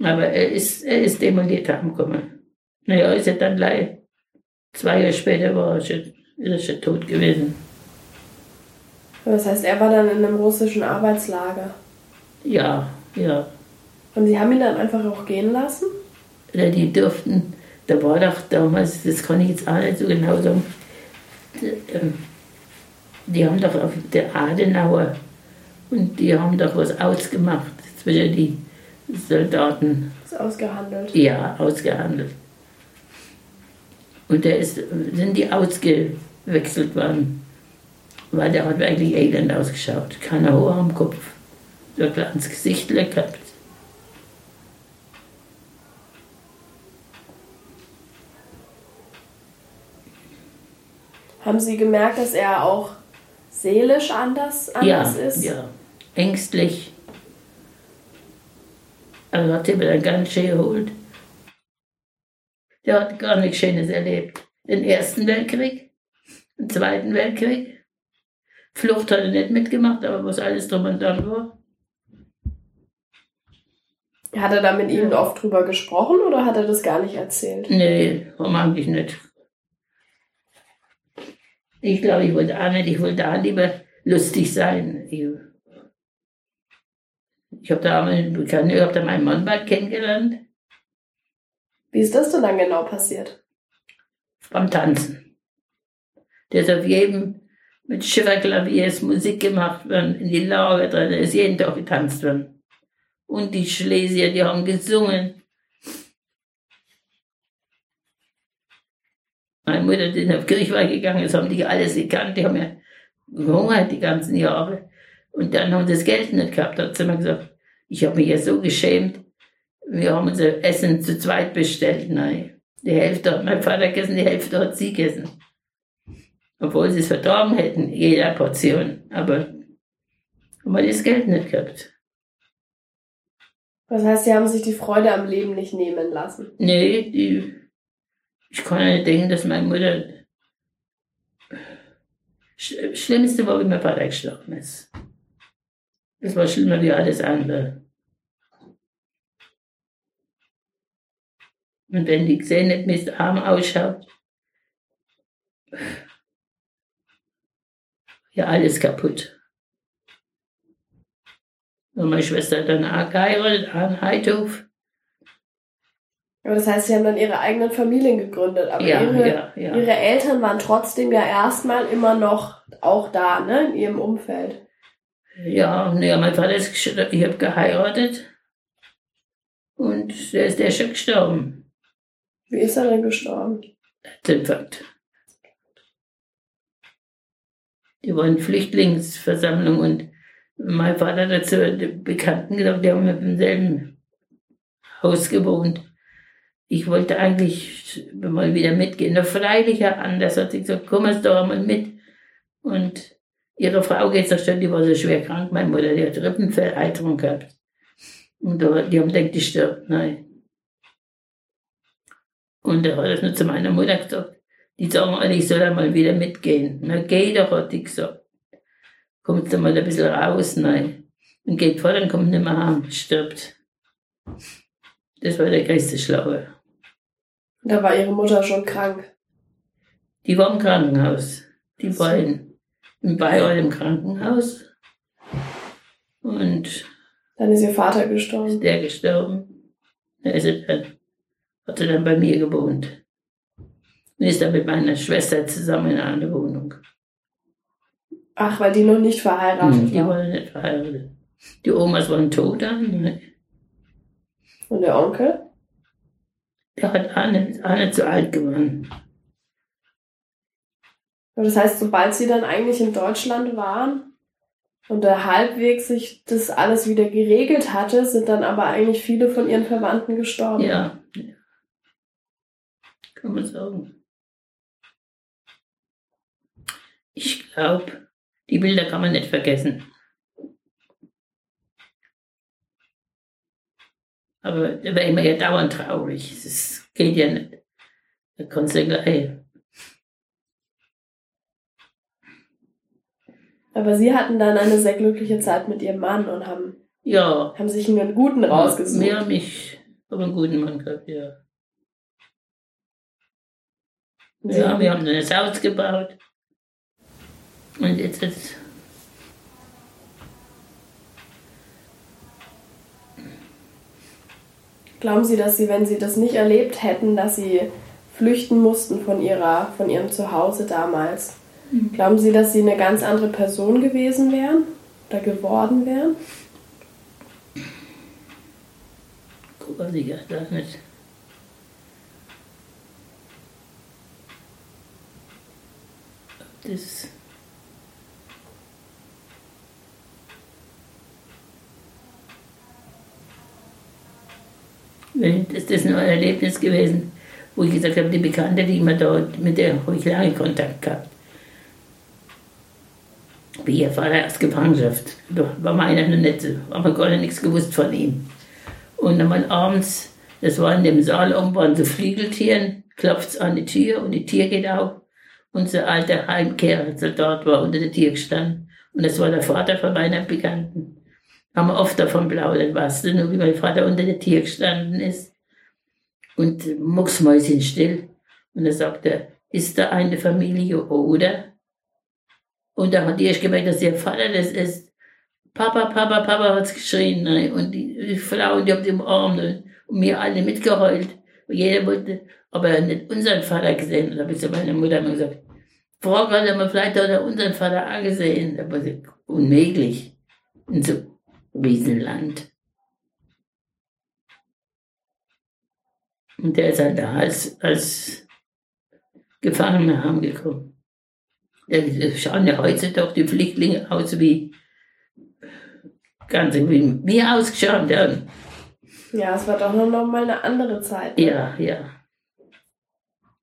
[0.00, 2.54] Aber er ist, er ist demoliert heimgekommen.
[2.86, 4.01] Naja, ist er dann gleich,
[4.72, 7.54] zwei Jahre später war er schon, ist er schon tot gewesen.
[9.24, 11.74] Das heißt, er war dann in einem russischen Arbeitslager.
[12.44, 13.46] Ja, ja.
[14.14, 15.86] Und Sie haben ihn dann einfach auch gehen lassen?
[16.52, 17.54] Ja, die durften,
[17.86, 20.62] da war doch damals, das kann ich jetzt auch nicht so genau sagen,
[23.26, 25.14] Die haben doch auf der Adenauer
[25.90, 28.58] und die haben doch was ausgemacht zwischen die
[29.28, 30.10] Soldaten.
[30.24, 31.14] Ist ausgehandelt.
[31.14, 32.32] Ja, ausgehandelt.
[34.28, 34.76] Und da ist,
[35.12, 37.44] sind die ausgewechselt worden,
[38.30, 40.20] weil der hat wirklich elend ausgeschaut.
[40.20, 41.16] Keine Haare am Kopf.
[41.96, 43.38] Der hat ans Gesicht gehabt.
[51.44, 52.90] Haben Sie gemerkt, dass er auch
[53.50, 55.44] seelisch anders, anders ja, ist?
[55.44, 55.64] Ja,
[56.14, 56.92] ängstlich.
[59.32, 60.90] Also hat sich mir dann ganz schön geholt.
[62.84, 64.46] Der hat gar nichts Schönes erlebt.
[64.64, 65.90] Den Ersten Weltkrieg,
[66.58, 67.84] den Zweiten Weltkrieg.
[68.74, 71.58] Flucht hat er nicht mitgemacht, aber was alles drum und dran war.
[74.34, 77.68] Hat er da mit Ihnen oft drüber gesprochen oder hat er das gar nicht erzählt?
[77.68, 79.18] Nee, warum eigentlich nicht?
[81.82, 85.06] Ich glaube, ich wollte auch nicht, ich wollte auch lieber lustig sein.
[85.10, 85.26] Ich,
[87.60, 90.46] ich habe da, hab da meinen Mann bald kennengelernt
[91.92, 93.42] Wie ist das denn dann genau passiert?
[94.52, 95.36] beim Tanzen.
[96.52, 97.40] Der ist auf jedem
[97.84, 102.22] mit Schifferklavier ist Musik gemacht worden, in die Lager drin, da ist jeden Tag getanzt
[102.22, 102.62] worden.
[103.26, 105.42] Und die Schlesier, die haben gesungen.
[109.64, 112.76] Meine Mutter, die auf Kirchweih gegangen ist, haben die alles gekannt, die haben ja
[113.26, 114.90] gehungert die ganzen Jahre.
[115.32, 117.50] Und dann haben sie das Geld nicht gehabt, hat sie mir gesagt.
[117.88, 119.21] Ich habe mich ja so geschämt.
[119.90, 122.10] Wir haben unser Essen zu zweit bestellt.
[122.10, 122.60] Nein.
[122.82, 125.28] Die Hälfte hat mein Vater gegessen, die Hälfte hat sie gegessen.
[126.58, 129.02] Obwohl sie es vertragen hätten, jeder Portion.
[129.10, 129.48] Aber
[130.64, 131.92] haben wir das Geld nicht gehabt.
[133.88, 136.52] Das heißt, Sie haben sich die Freude am Leben nicht nehmen lassen.
[136.56, 137.54] Nee, die,
[138.48, 140.04] ich kann ja nicht denken, dass meine Mutter.
[142.56, 144.90] Sch Schlimmste war, wie mein Vater gestorben ist.
[146.20, 147.81] Das war schlimmer wie alles andere.
[151.92, 154.06] Und wenn die gesehen hat, wie es arm ausschaut,
[158.30, 159.38] ja, alles kaputt.
[161.94, 164.64] Und meine Schwester hat dann auch geheiratet, an Heidhof.
[166.44, 168.70] Aber das heißt, Sie haben dann Ihre eigenen Familien gegründet.
[168.70, 169.76] Aber Ja, Ihre, ja, ja.
[169.76, 174.66] Ihre Eltern waren trotzdem ja erstmal immer noch auch da, ne, in Ihrem Umfeld.
[175.44, 178.30] Ja, ja, mein Vater ist ich habe geheiratet.
[179.76, 181.61] Und der ist der schon gestorben.
[182.52, 183.62] Wie ist er denn gestorben?
[184.02, 184.84] Herzinfarkt.
[188.04, 190.10] Die waren Flüchtlingsversammlung und
[190.58, 191.56] mein Vater hat dazu
[192.04, 193.96] Bekannten gesagt, die haben im selben
[195.02, 195.80] Haus gewohnt.
[196.68, 199.14] Ich wollte eigentlich mal wieder mitgehen.
[199.14, 201.94] Na, freilich ja anders hat sie gesagt, komm jetzt doch mal mit.
[202.60, 203.16] Und
[203.56, 207.16] ihre Frau geht zur Stadt, die war so schwer krank, meine Mutter, die hat Rippenvereiterung
[207.16, 207.56] gehabt.
[208.40, 209.88] Und die haben gedacht, die stirbt.
[209.88, 210.26] Nein.
[212.62, 214.36] Und er hat das nur zu meiner Mutter gesagt.
[214.78, 216.80] Die sagen alle, ich soll da mal wieder mitgehen.
[216.82, 218.24] Na, geh doch, hat die gesagt.
[219.22, 221.08] Kommt da mal ein bisschen raus, nein.
[221.44, 223.56] Und geht vor, dann kommt nicht mehr heim, stirbt.
[225.20, 226.46] Das war der größte Schlaue.
[227.64, 229.12] Da war Ihre Mutter schon krank.
[230.26, 231.44] Die war im Krankenhaus.
[231.80, 232.58] Die war in,
[233.00, 234.64] in Bayreuth im Krankenhaus.
[236.22, 236.84] Und
[237.36, 238.60] Dann ist Ihr Vater ist gestorben.
[238.60, 239.72] der gestorben.
[240.22, 240.86] Er ist dann,
[241.66, 243.04] hat er dann bei mir gewohnt.
[244.18, 246.74] Und ist dann mit meiner Schwester zusammen in einer Wohnung.
[248.34, 250.08] Ach, weil die noch nicht verheiratet Die war.
[250.08, 251.10] waren nicht verheiratet.
[251.64, 253.20] Die Omas waren tot dann.
[254.68, 255.40] Und der Onkel?
[256.76, 257.32] Der hat
[257.78, 258.88] nicht so alt geworden.
[261.34, 264.12] Das heißt, sobald Sie dann eigentlich in Deutschland waren
[264.88, 269.48] und da halbwegs sich das alles wieder geregelt hatte, sind dann aber eigentlich viele von
[269.48, 270.64] Ihren Verwandten gestorben.
[270.64, 270.98] Ja.
[273.22, 273.28] Ja.
[273.28, 274.04] Kann man sagen.
[277.14, 278.08] Ich glaube,
[278.48, 279.84] die Bilder kann man nicht vergessen.
[284.42, 286.30] Aber da wäre ich mir ja dauernd traurig.
[286.42, 287.62] Das geht ja nicht.
[288.36, 289.30] Da kannst du gleich.
[293.74, 297.54] Aber Sie hatten dann eine sehr glückliche Zeit mit Ihrem Mann und haben, Ja.
[297.56, 299.00] haben sich einen guten rausgesucht.
[299.02, 301.28] Wir haben mich aber einen guten Mann gehabt, ja.
[301.28, 301.38] Und
[304.20, 306.16] Sie Ja, wir haben das Haus gebaut.
[307.78, 308.54] Und jetzt ist
[315.00, 317.60] Glauben Sie, dass Sie, wenn Sie das nicht erlebt hätten, dass Sie
[318.16, 321.34] flüchten mussten von ihrer, von ihrem Zuhause damals,
[321.72, 321.92] Mhm.
[321.92, 324.64] Glauben Sie, dass Sie eine ganz andere Person gewesen wären
[325.10, 326.16] oder geworden wären?
[329.78, 330.78] Weiß ich gar nicht.
[336.64, 337.08] Das
[345.52, 347.12] das ist ein Erlebnis gewesen,
[347.54, 350.82] wo ich gesagt habe, die Bekannte, die immer dort, mit der habe ich lange Kontakt
[350.82, 351.08] gehabt.
[353.64, 355.16] Wie ihr Vater aus Gefangenschaft.
[355.28, 358.26] Da war meiner noch nicht, aber gar nichts gewusst von ihm.
[358.96, 363.54] Und dann abends, das war in dem Saal oben, waren so Flügeltieren, klopft es an
[363.54, 365.01] die Tür und die Tür geht auf.
[365.52, 368.70] Unser alter Heimkehrer, Soldat, war unter der Tür gestanden.
[368.92, 371.02] Und das war der Vater von meiner Bekannten
[371.54, 375.34] haben wir oft davon plaudert, was nur wie mein Vater unter der Tür gestanden ist
[376.36, 378.08] und mucksmäuschen still.
[378.54, 381.52] Und er sagte, ist da eine Familie oder?
[382.74, 384.90] Und da hat erst gemerkt, dass ihr Vater das ist.
[385.52, 387.22] Papa, Papa, Papa hat's geschrien.
[387.22, 387.52] Ne?
[387.52, 389.64] Und die, die Frau, die hat im Arm ne?
[389.86, 391.08] und mir alle mitgeheult.
[391.52, 394.10] Jeder wollte, aber nicht unseren Vater gesehen.
[394.10, 395.38] Und da habe ich zu meiner Mutter immer gesagt,
[396.00, 398.58] Frau hat er mal vielleicht hat er unseren Vater angesehen.
[398.58, 398.80] Aber
[399.26, 400.16] unmöglich.
[400.66, 401.18] Und so
[401.54, 402.50] Riesenland.
[406.38, 408.26] Und der ist halt da als, als
[409.40, 410.76] Gefangener heimgekommen.
[411.68, 411.78] Da
[412.16, 414.52] schauen ja heute doch die Flüchtlinge aus wie
[416.28, 418.28] ganz wie wir ausgeschaut haben.
[419.12, 421.18] Ja, es war doch noch mal eine andere Zeit.
[421.18, 421.26] Ne?
[421.26, 421.90] Ja, ja.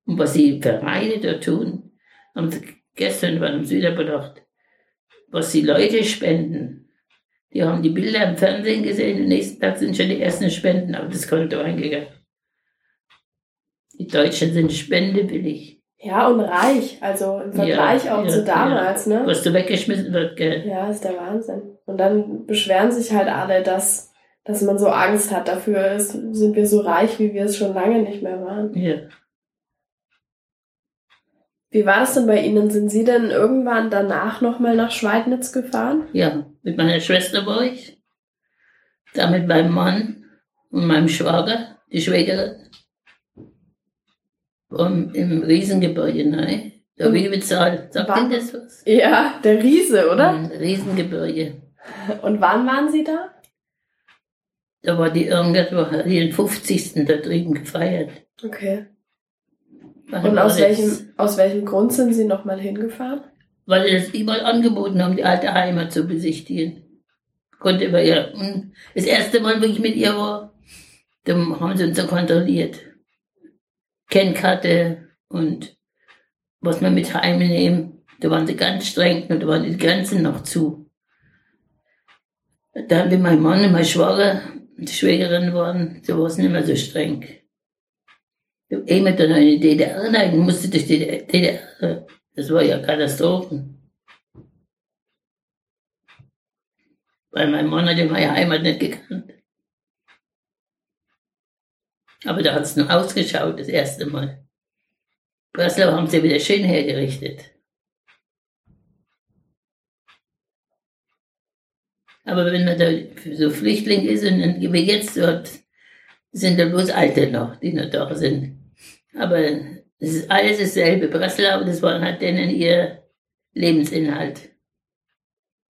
[0.04, 1.92] Und was die Vereine da tun,
[2.34, 4.42] haben sie gestern waren sie wieder bedacht,
[5.28, 6.90] was die Leute spenden.
[7.52, 10.94] Die haben die Bilder im Fernsehen gesehen, am nächsten Tag sind schon die ersten Spenden
[10.94, 12.08] auf das Konto eingegangen.
[13.98, 15.82] Die Deutschen sind spendewillig.
[15.98, 19.20] Ja, und reich, also im Vergleich ja, auch ja, zu damals, ja.
[19.20, 19.26] ne?
[19.26, 20.66] Was du weggeschmissen wird, gell?
[20.66, 21.76] Ja, ist der Wahnsinn.
[21.84, 24.09] Und dann beschweren sich halt alle, dass,
[24.50, 27.74] dass man so Angst hat dafür, ist, sind wir so reich, wie wir es schon
[27.74, 28.74] lange nicht mehr waren.
[28.74, 28.96] Ja.
[31.70, 32.70] Wie war das denn bei Ihnen?
[32.70, 36.08] Sind Sie denn irgendwann danach nochmal nach Schweidnitz gefahren?
[36.12, 38.02] Ja, mit meiner Schwester war ich.
[39.14, 40.24] Da mit meinem Mann
[40.70, 42.70] und meinem Schwager, die Schwägerin.
[44.68, 46.72] Und Im Riesengebäude, nein.
[46.98, 48.82] Der Wiebezahl, sagt Ihnen das was?
[48.84, 50.30] Ja, der Riese, oder?
[50.30, 51.54] Ein Riesengebirge.
[52.22, 53.30] Und wann waren Sie da?
[54.82, 57.04] Da war die irgendwann den 50.
[57.06, 58.10] da drüben gefeiert.
[58.42, 58.86] Okay.
[60.10, 63.22] Und aus welchem, aus welchem Grund sind Sie nochmal hingefahren?
[63.66, 67.02] Weil sie das überall angeboten haben, die alte Heimat zu besichtigen.
[67.60, 68.32] Konnte über ihr.
[68.34, 70.52] Und das erste Mal, wo ich mit ihr war,
[71.24, 72.80] da haben sie uns so kontrolliert.
[74.08, 75.76] Kennkarte und
[76.60, 78.02] was wir mit heimnehmen.
[78.18, 80.90] Da waren sie ganz streng und da waren die Grenzen noch zu.
[82.88, 84.42] Da haben wir mein Mann und mein Schwager,
[84.86, 87.26] Schwägerin waren, da war es nicht mehr so streng.
[88.68, 92.06] Jemand dann eine DDR neigen musste durch die DDR.
[92.34, 93.92] Das war ja Katastrophen.
[97.32, 99.32] Weil mein Mann hat ja meine Heimat nicht gekannt.
[102.24, 104.46] Aber da hat es noch ausgeschaut, das erste Mal.
[105.52, 107.59] Breslau haben sie wieder schön hergerichtet.
[112.30, 112.86] Aber wenn man da
[113.34, 115.50] so Flüchtling ist und dann wie jetzt dort,
[116.30, 118.56] sind da bloß Alte noch, die noch da sind.
[119.18, 119.38] Aber
[119.98, 121.08] es ist alles dasselbe.
[121.08, 123.02] Breslau, das war halt denen ihr
[123.52, 124.50] Lebensinhalt.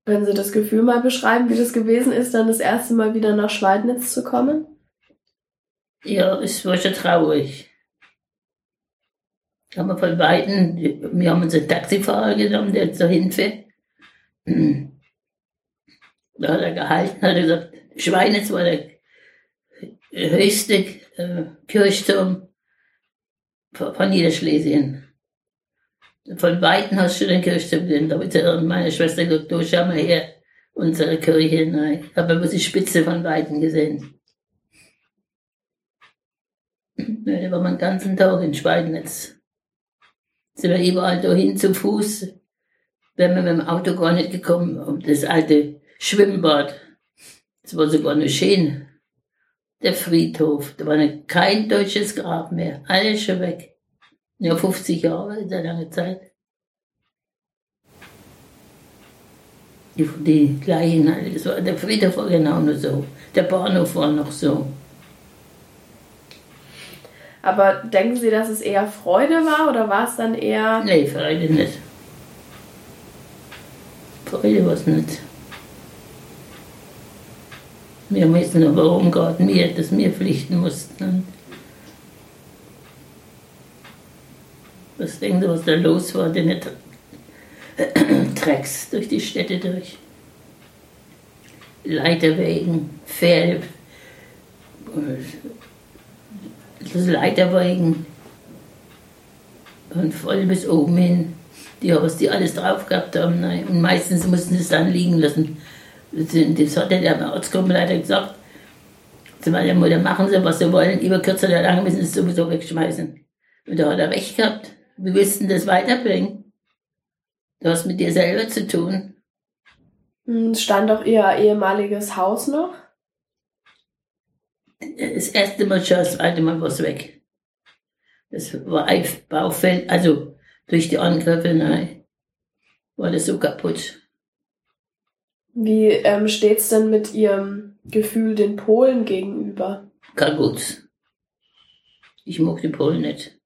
[0.05, 3.35] Können Sie das Gefühl mal beschreiben, wie das gewesen ist, dann das erste Mal wieder
[3.35, 4.67] nach Schweidnitz zu kommen?
[6.05, 7.71] Ja, es war schon traurig.
[9.75, 13.65] Haben wir von Weitem, wir haben uns einen Taxifahrer genommen, der zur Hilfe.
[16.41, 18.91] Da hat er gehalten, hat er gesagt, Schweinitz war der
[20.11, 20.75] höchste
[21.17, 22.49] äh, Kirchturm
[23.75, 25.07] von Niederschlesien.
[26.37, 28.09] Von Weitem hast du den Kirchturm gesehen.
[28.09, 30.35] Da hat meine Schwester gesagt, du schau mal her,
[30.73, 31.67] unsere Kirche.
[31.67, 34.19] Nein, ich habe bloß die Spitze von Weitem gesehen.
[36.97, 39.37] Da war man den ganzen Tag in Schweidnitz.
[40.55, 42.29] Sind wir überall dahin zu Fuß.
[43.17, 44.79] Wären wir mit dem Auto gar nicht gekommen.
[44.79, 46.75] Um das alte Schwimmbad.
[47.63, 48.87] Das war sogar noch schön
[49.83, 50.75] der Friedhof.
[50.77, 50.97] Da war
[51.27, 52.83] kein deutsches Grab mehr.
[52.89, 53.77] Alles schon weg.
[54.39, 56.33] Ja, 50 Jahre ist eine lange Zeit.
[59.97, 63.05] Die, die gleichen, das war, der Friedhof war genau nur so.
[63.35, 64.67] Der Bahnhof war noch so.
[67.43, 70.83] Aber denken Sie, dass es eher Freude war oder war es dann eher.
[70.83, 71.79] Nee, Freude nicht.
[74.33, 75.30] heute was nicht.
[78.11, 81.27] Wir wissen aber, warum gerade wir, dass wir pflichten mussten.
[84.99, 86.61] Was denkt ihr, was da los war, denn
[88.35, 89.97] Drecks durch die Städte durch?
[91.85, 93.63] Leiterwegen, Pferde,
[96.81, 98.05] das Leiterwegen
[99.91, 101.33] und voll bis oben hin.
[101.83, 103.43] Die, was die alles drauf gehabt haben.
[103.69, 105.57] Und meistens mussten sie es dann liegen lassen.
[106.13, 108.35] Das hat der Ortsgruppenleiter gesagt.
[109.41, 112.15] Zu meiner Mutter, machen Sie, was Sie wollen, über kürzer oder lang müssen Sie es
[112.15, 113.27] sowieso wegschmeißen.
[113.67, 114.73] Und da hat er recht gehabt.
[114.97, 116.53] Wir willst das weiterbringen?
[117.61, 119.17] Du hast mit dir selber zu tun.
[120.27, 122.75] Hm, stand auch Ihr ehemaliges Haus noch?
[124.81, 127.23] Das erste Mal schon, das zweite Mal war es weg.
[128.31, 130.37] Das war ein Baufeld, also
[130.69, 132.05] durch die Angriffe, nein,
[132.97, 134.00] war das so kaputt.
[135.55, 139.91] Wie ähm, steht's denn mit Ihrem Gefühl den Polen gegenüber?
[140.15, 140.89] Gar gut.
[142.25, 143.39] Ich mag die Polen nicht.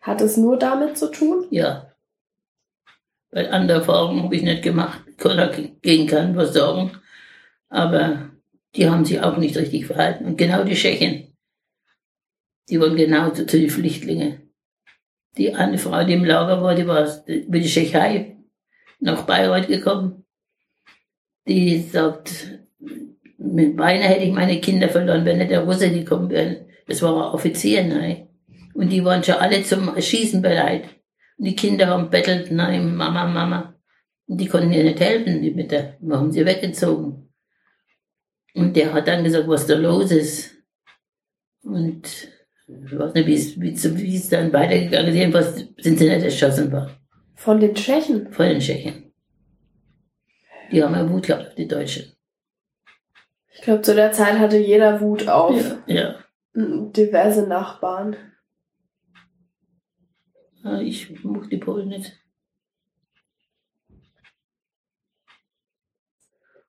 [0.00, 1.46] Hat es nur damit zu tun?
[1.50, 1.94] Ja.
[3.30, 5.00] Weil andere Erfahrungen habe ich nicht gemacht.
[5.16, 6.92] Kann gegen keinen was sagen.
[7.68, 8.30] Aber
[8.74, 10.26] die haben sich auch nicht richtig verhalten.
[10.26, 11.36] Und genau die Tschechen,
[12.68, 14.43] die waren genau zu den Flüchtlingen.
[15.36, 18.36] Die eine Frau, die im Lager war, die war über die Tschechei
[19.00, 20.24] nach Bayreuth gekommen.
[21.46, 22.58] Die sagt,
[23.38, 26.66] mit beinahe hätte ich meine Kinder verloren, wenn nicht der Russe gekommen wäre.
[26.86, 28.28] Das war ein Offizier, nein.
[28.74, 30.84] Und die waren schon alle zum Schießen bereit.
[31.36, 33.74] Und die Kinder haben bettelt, nein, Mama, Mama.
[34.26, 35.96] Und die konnten ihr nicht helfen, die Mütter.
[36.00, 37.30] Wir haben sie weggezogen.
[38.54, 40.54] Und der hat dann gesagt, was da los ist.
[41.62, 42.28] Und
[42.86, 45.14] ich weiß nicht, wie es, wie, wie es dann weitergegangen ist.
[45.16, 46.90] Jedenfalls sind sie nicht erschossen worden.
[47.34, 48.32] Von den Tschechen?
[48.32, 49.12] Von den Tschechen.
[50.72, 52.12] Die haben ja Wut gehabt auf die Deutschen.
[53.54, 55.54] Ich glaube, zu der Zeit hatte jeder Wut auf
[55.86, 56.24] Ja, ja.
[56.54, 58.16] diverse Nachbarn.
[60.64, 62.18] Ah, Ich mag die Polen nicht.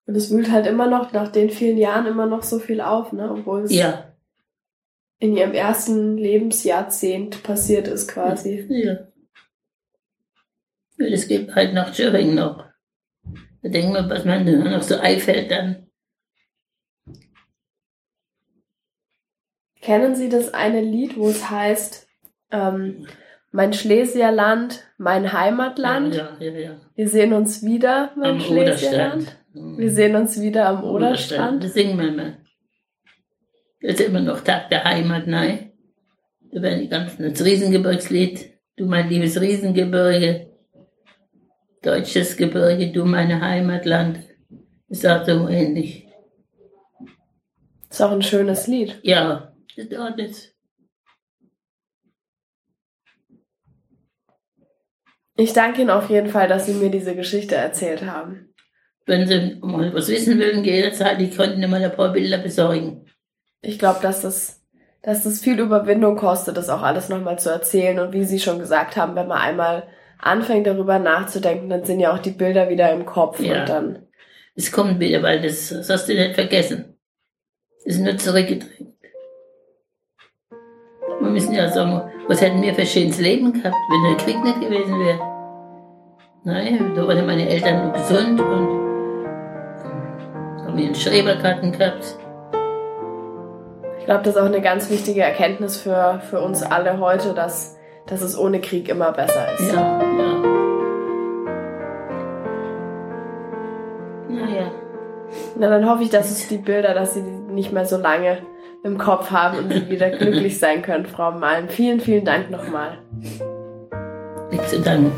[0.08, 3.12] Und es wühlt halt immer noch nach den vielen Jahren immer noch so viel auf,
[3.12, 3.32] ne?
[3.32, 4.15] Obwohl es Ja,
[5.20, 8.66] in ihrem ersten Lebensjahrzehnt passiert ist quasi.
[8.70, 9.08] ja.
[10.98, 12.64] Das geht halt nach Thüringen noch.
[13.62, 15.88] Da denken wir, was man da noch so einfällt dann.
[19.82, 22.08] Kennen Sie das eine Lied, wo es heißt,
[22.52, 23.08] ähm,
[23.52, 26.16] mein Schlesierland, mein Heimatland?
[26.16, 26.82] Ja, ja, ja.
[26.96, 29.14] Wir sehen uns wieder, mein Am Schlesierland.
[29.54, 29.78] Oderstrand.
[29.78, 31.64] Wir sehen uns wieder am Oderstrand.
[31.64, 32.38] Das singen wir immer.
[33.82, 35.72] Das ist immer noch Tag der Heimat, nein.
[36.52, 38.54] Da werden die ganzen, das Riesengebirgslied.
[38.78, 40.52] Du mein liebes Riesengebirge.
[41.82, 44.20] Deutsches Gebirge, du meine Heimatland.
[44.88, 46.08] Ist auch so ähnlich.
[47.90, 49.00] Ist auch ein schönes Lied.
[49.04, 50.56] Ja, das nicht.
[55.38, 58.54] Ich danke Ihnen auf jeden Fall, dass Sie mir diese Geschichte erzählt haben.
[59.06, 63.05] Wenn Sie mal was wissen wollen, jederzeit, ich konnte Ihnen mal ein paar Bilder besorgen.
[63.66, 64.62] Ich glaube, dass das,
[65.02, 68.00] dass das viel Überwindung kostet, das auch alles nochmal zu erzählen.
[68.00, 69.84] Und wie Sie schon gesagt haben, wenn man einmal
[70.20, 73.62] anfängt darüber nachzudenken, dann sind ja auch die Bilder wieder im Kopf Ja.
[73.62, 74.00] und dann.
[74.56, 76.96] Es kommt wieder, weil das, das hast du nicht vergessen.
[77.86, 78.94] Es ist nur zurückgedrängt.
[81.22, 84.44] Wir müssen ja sagen, was hätten wir für ein schönes Leben gehabt, wenn der Krieg
[84.44, 85.20] nicht gewesen wäre.
[86.44, 88.68] Nein, da waren meine Eltern noch gesund und
[90.66, 92.18] haben ihren Schrebergarten gehabt.
[94.06, 97.76] Ich glaube, das ist auch eine ganz wichtige Erkenntnis für, für uns alle heute, dass,
[98.06, 99.74] dass es ohne Krieg immer besser ist.
[99.74, 100.44] Ja, ja.
[104.30, 104.72] Naja,
[105.58, 108.38] Na, dann hoffe ich, dass es die Bilder, dass Sie die nicht mehr so lange
[108.84, 111.68] im Kopf haben und Sie wieder glücklich sein können, Frau Malm.
[111.68, 113.00] Vielen, vielen Dank nochmal.
[114.52, 115.14] nichts zu danken.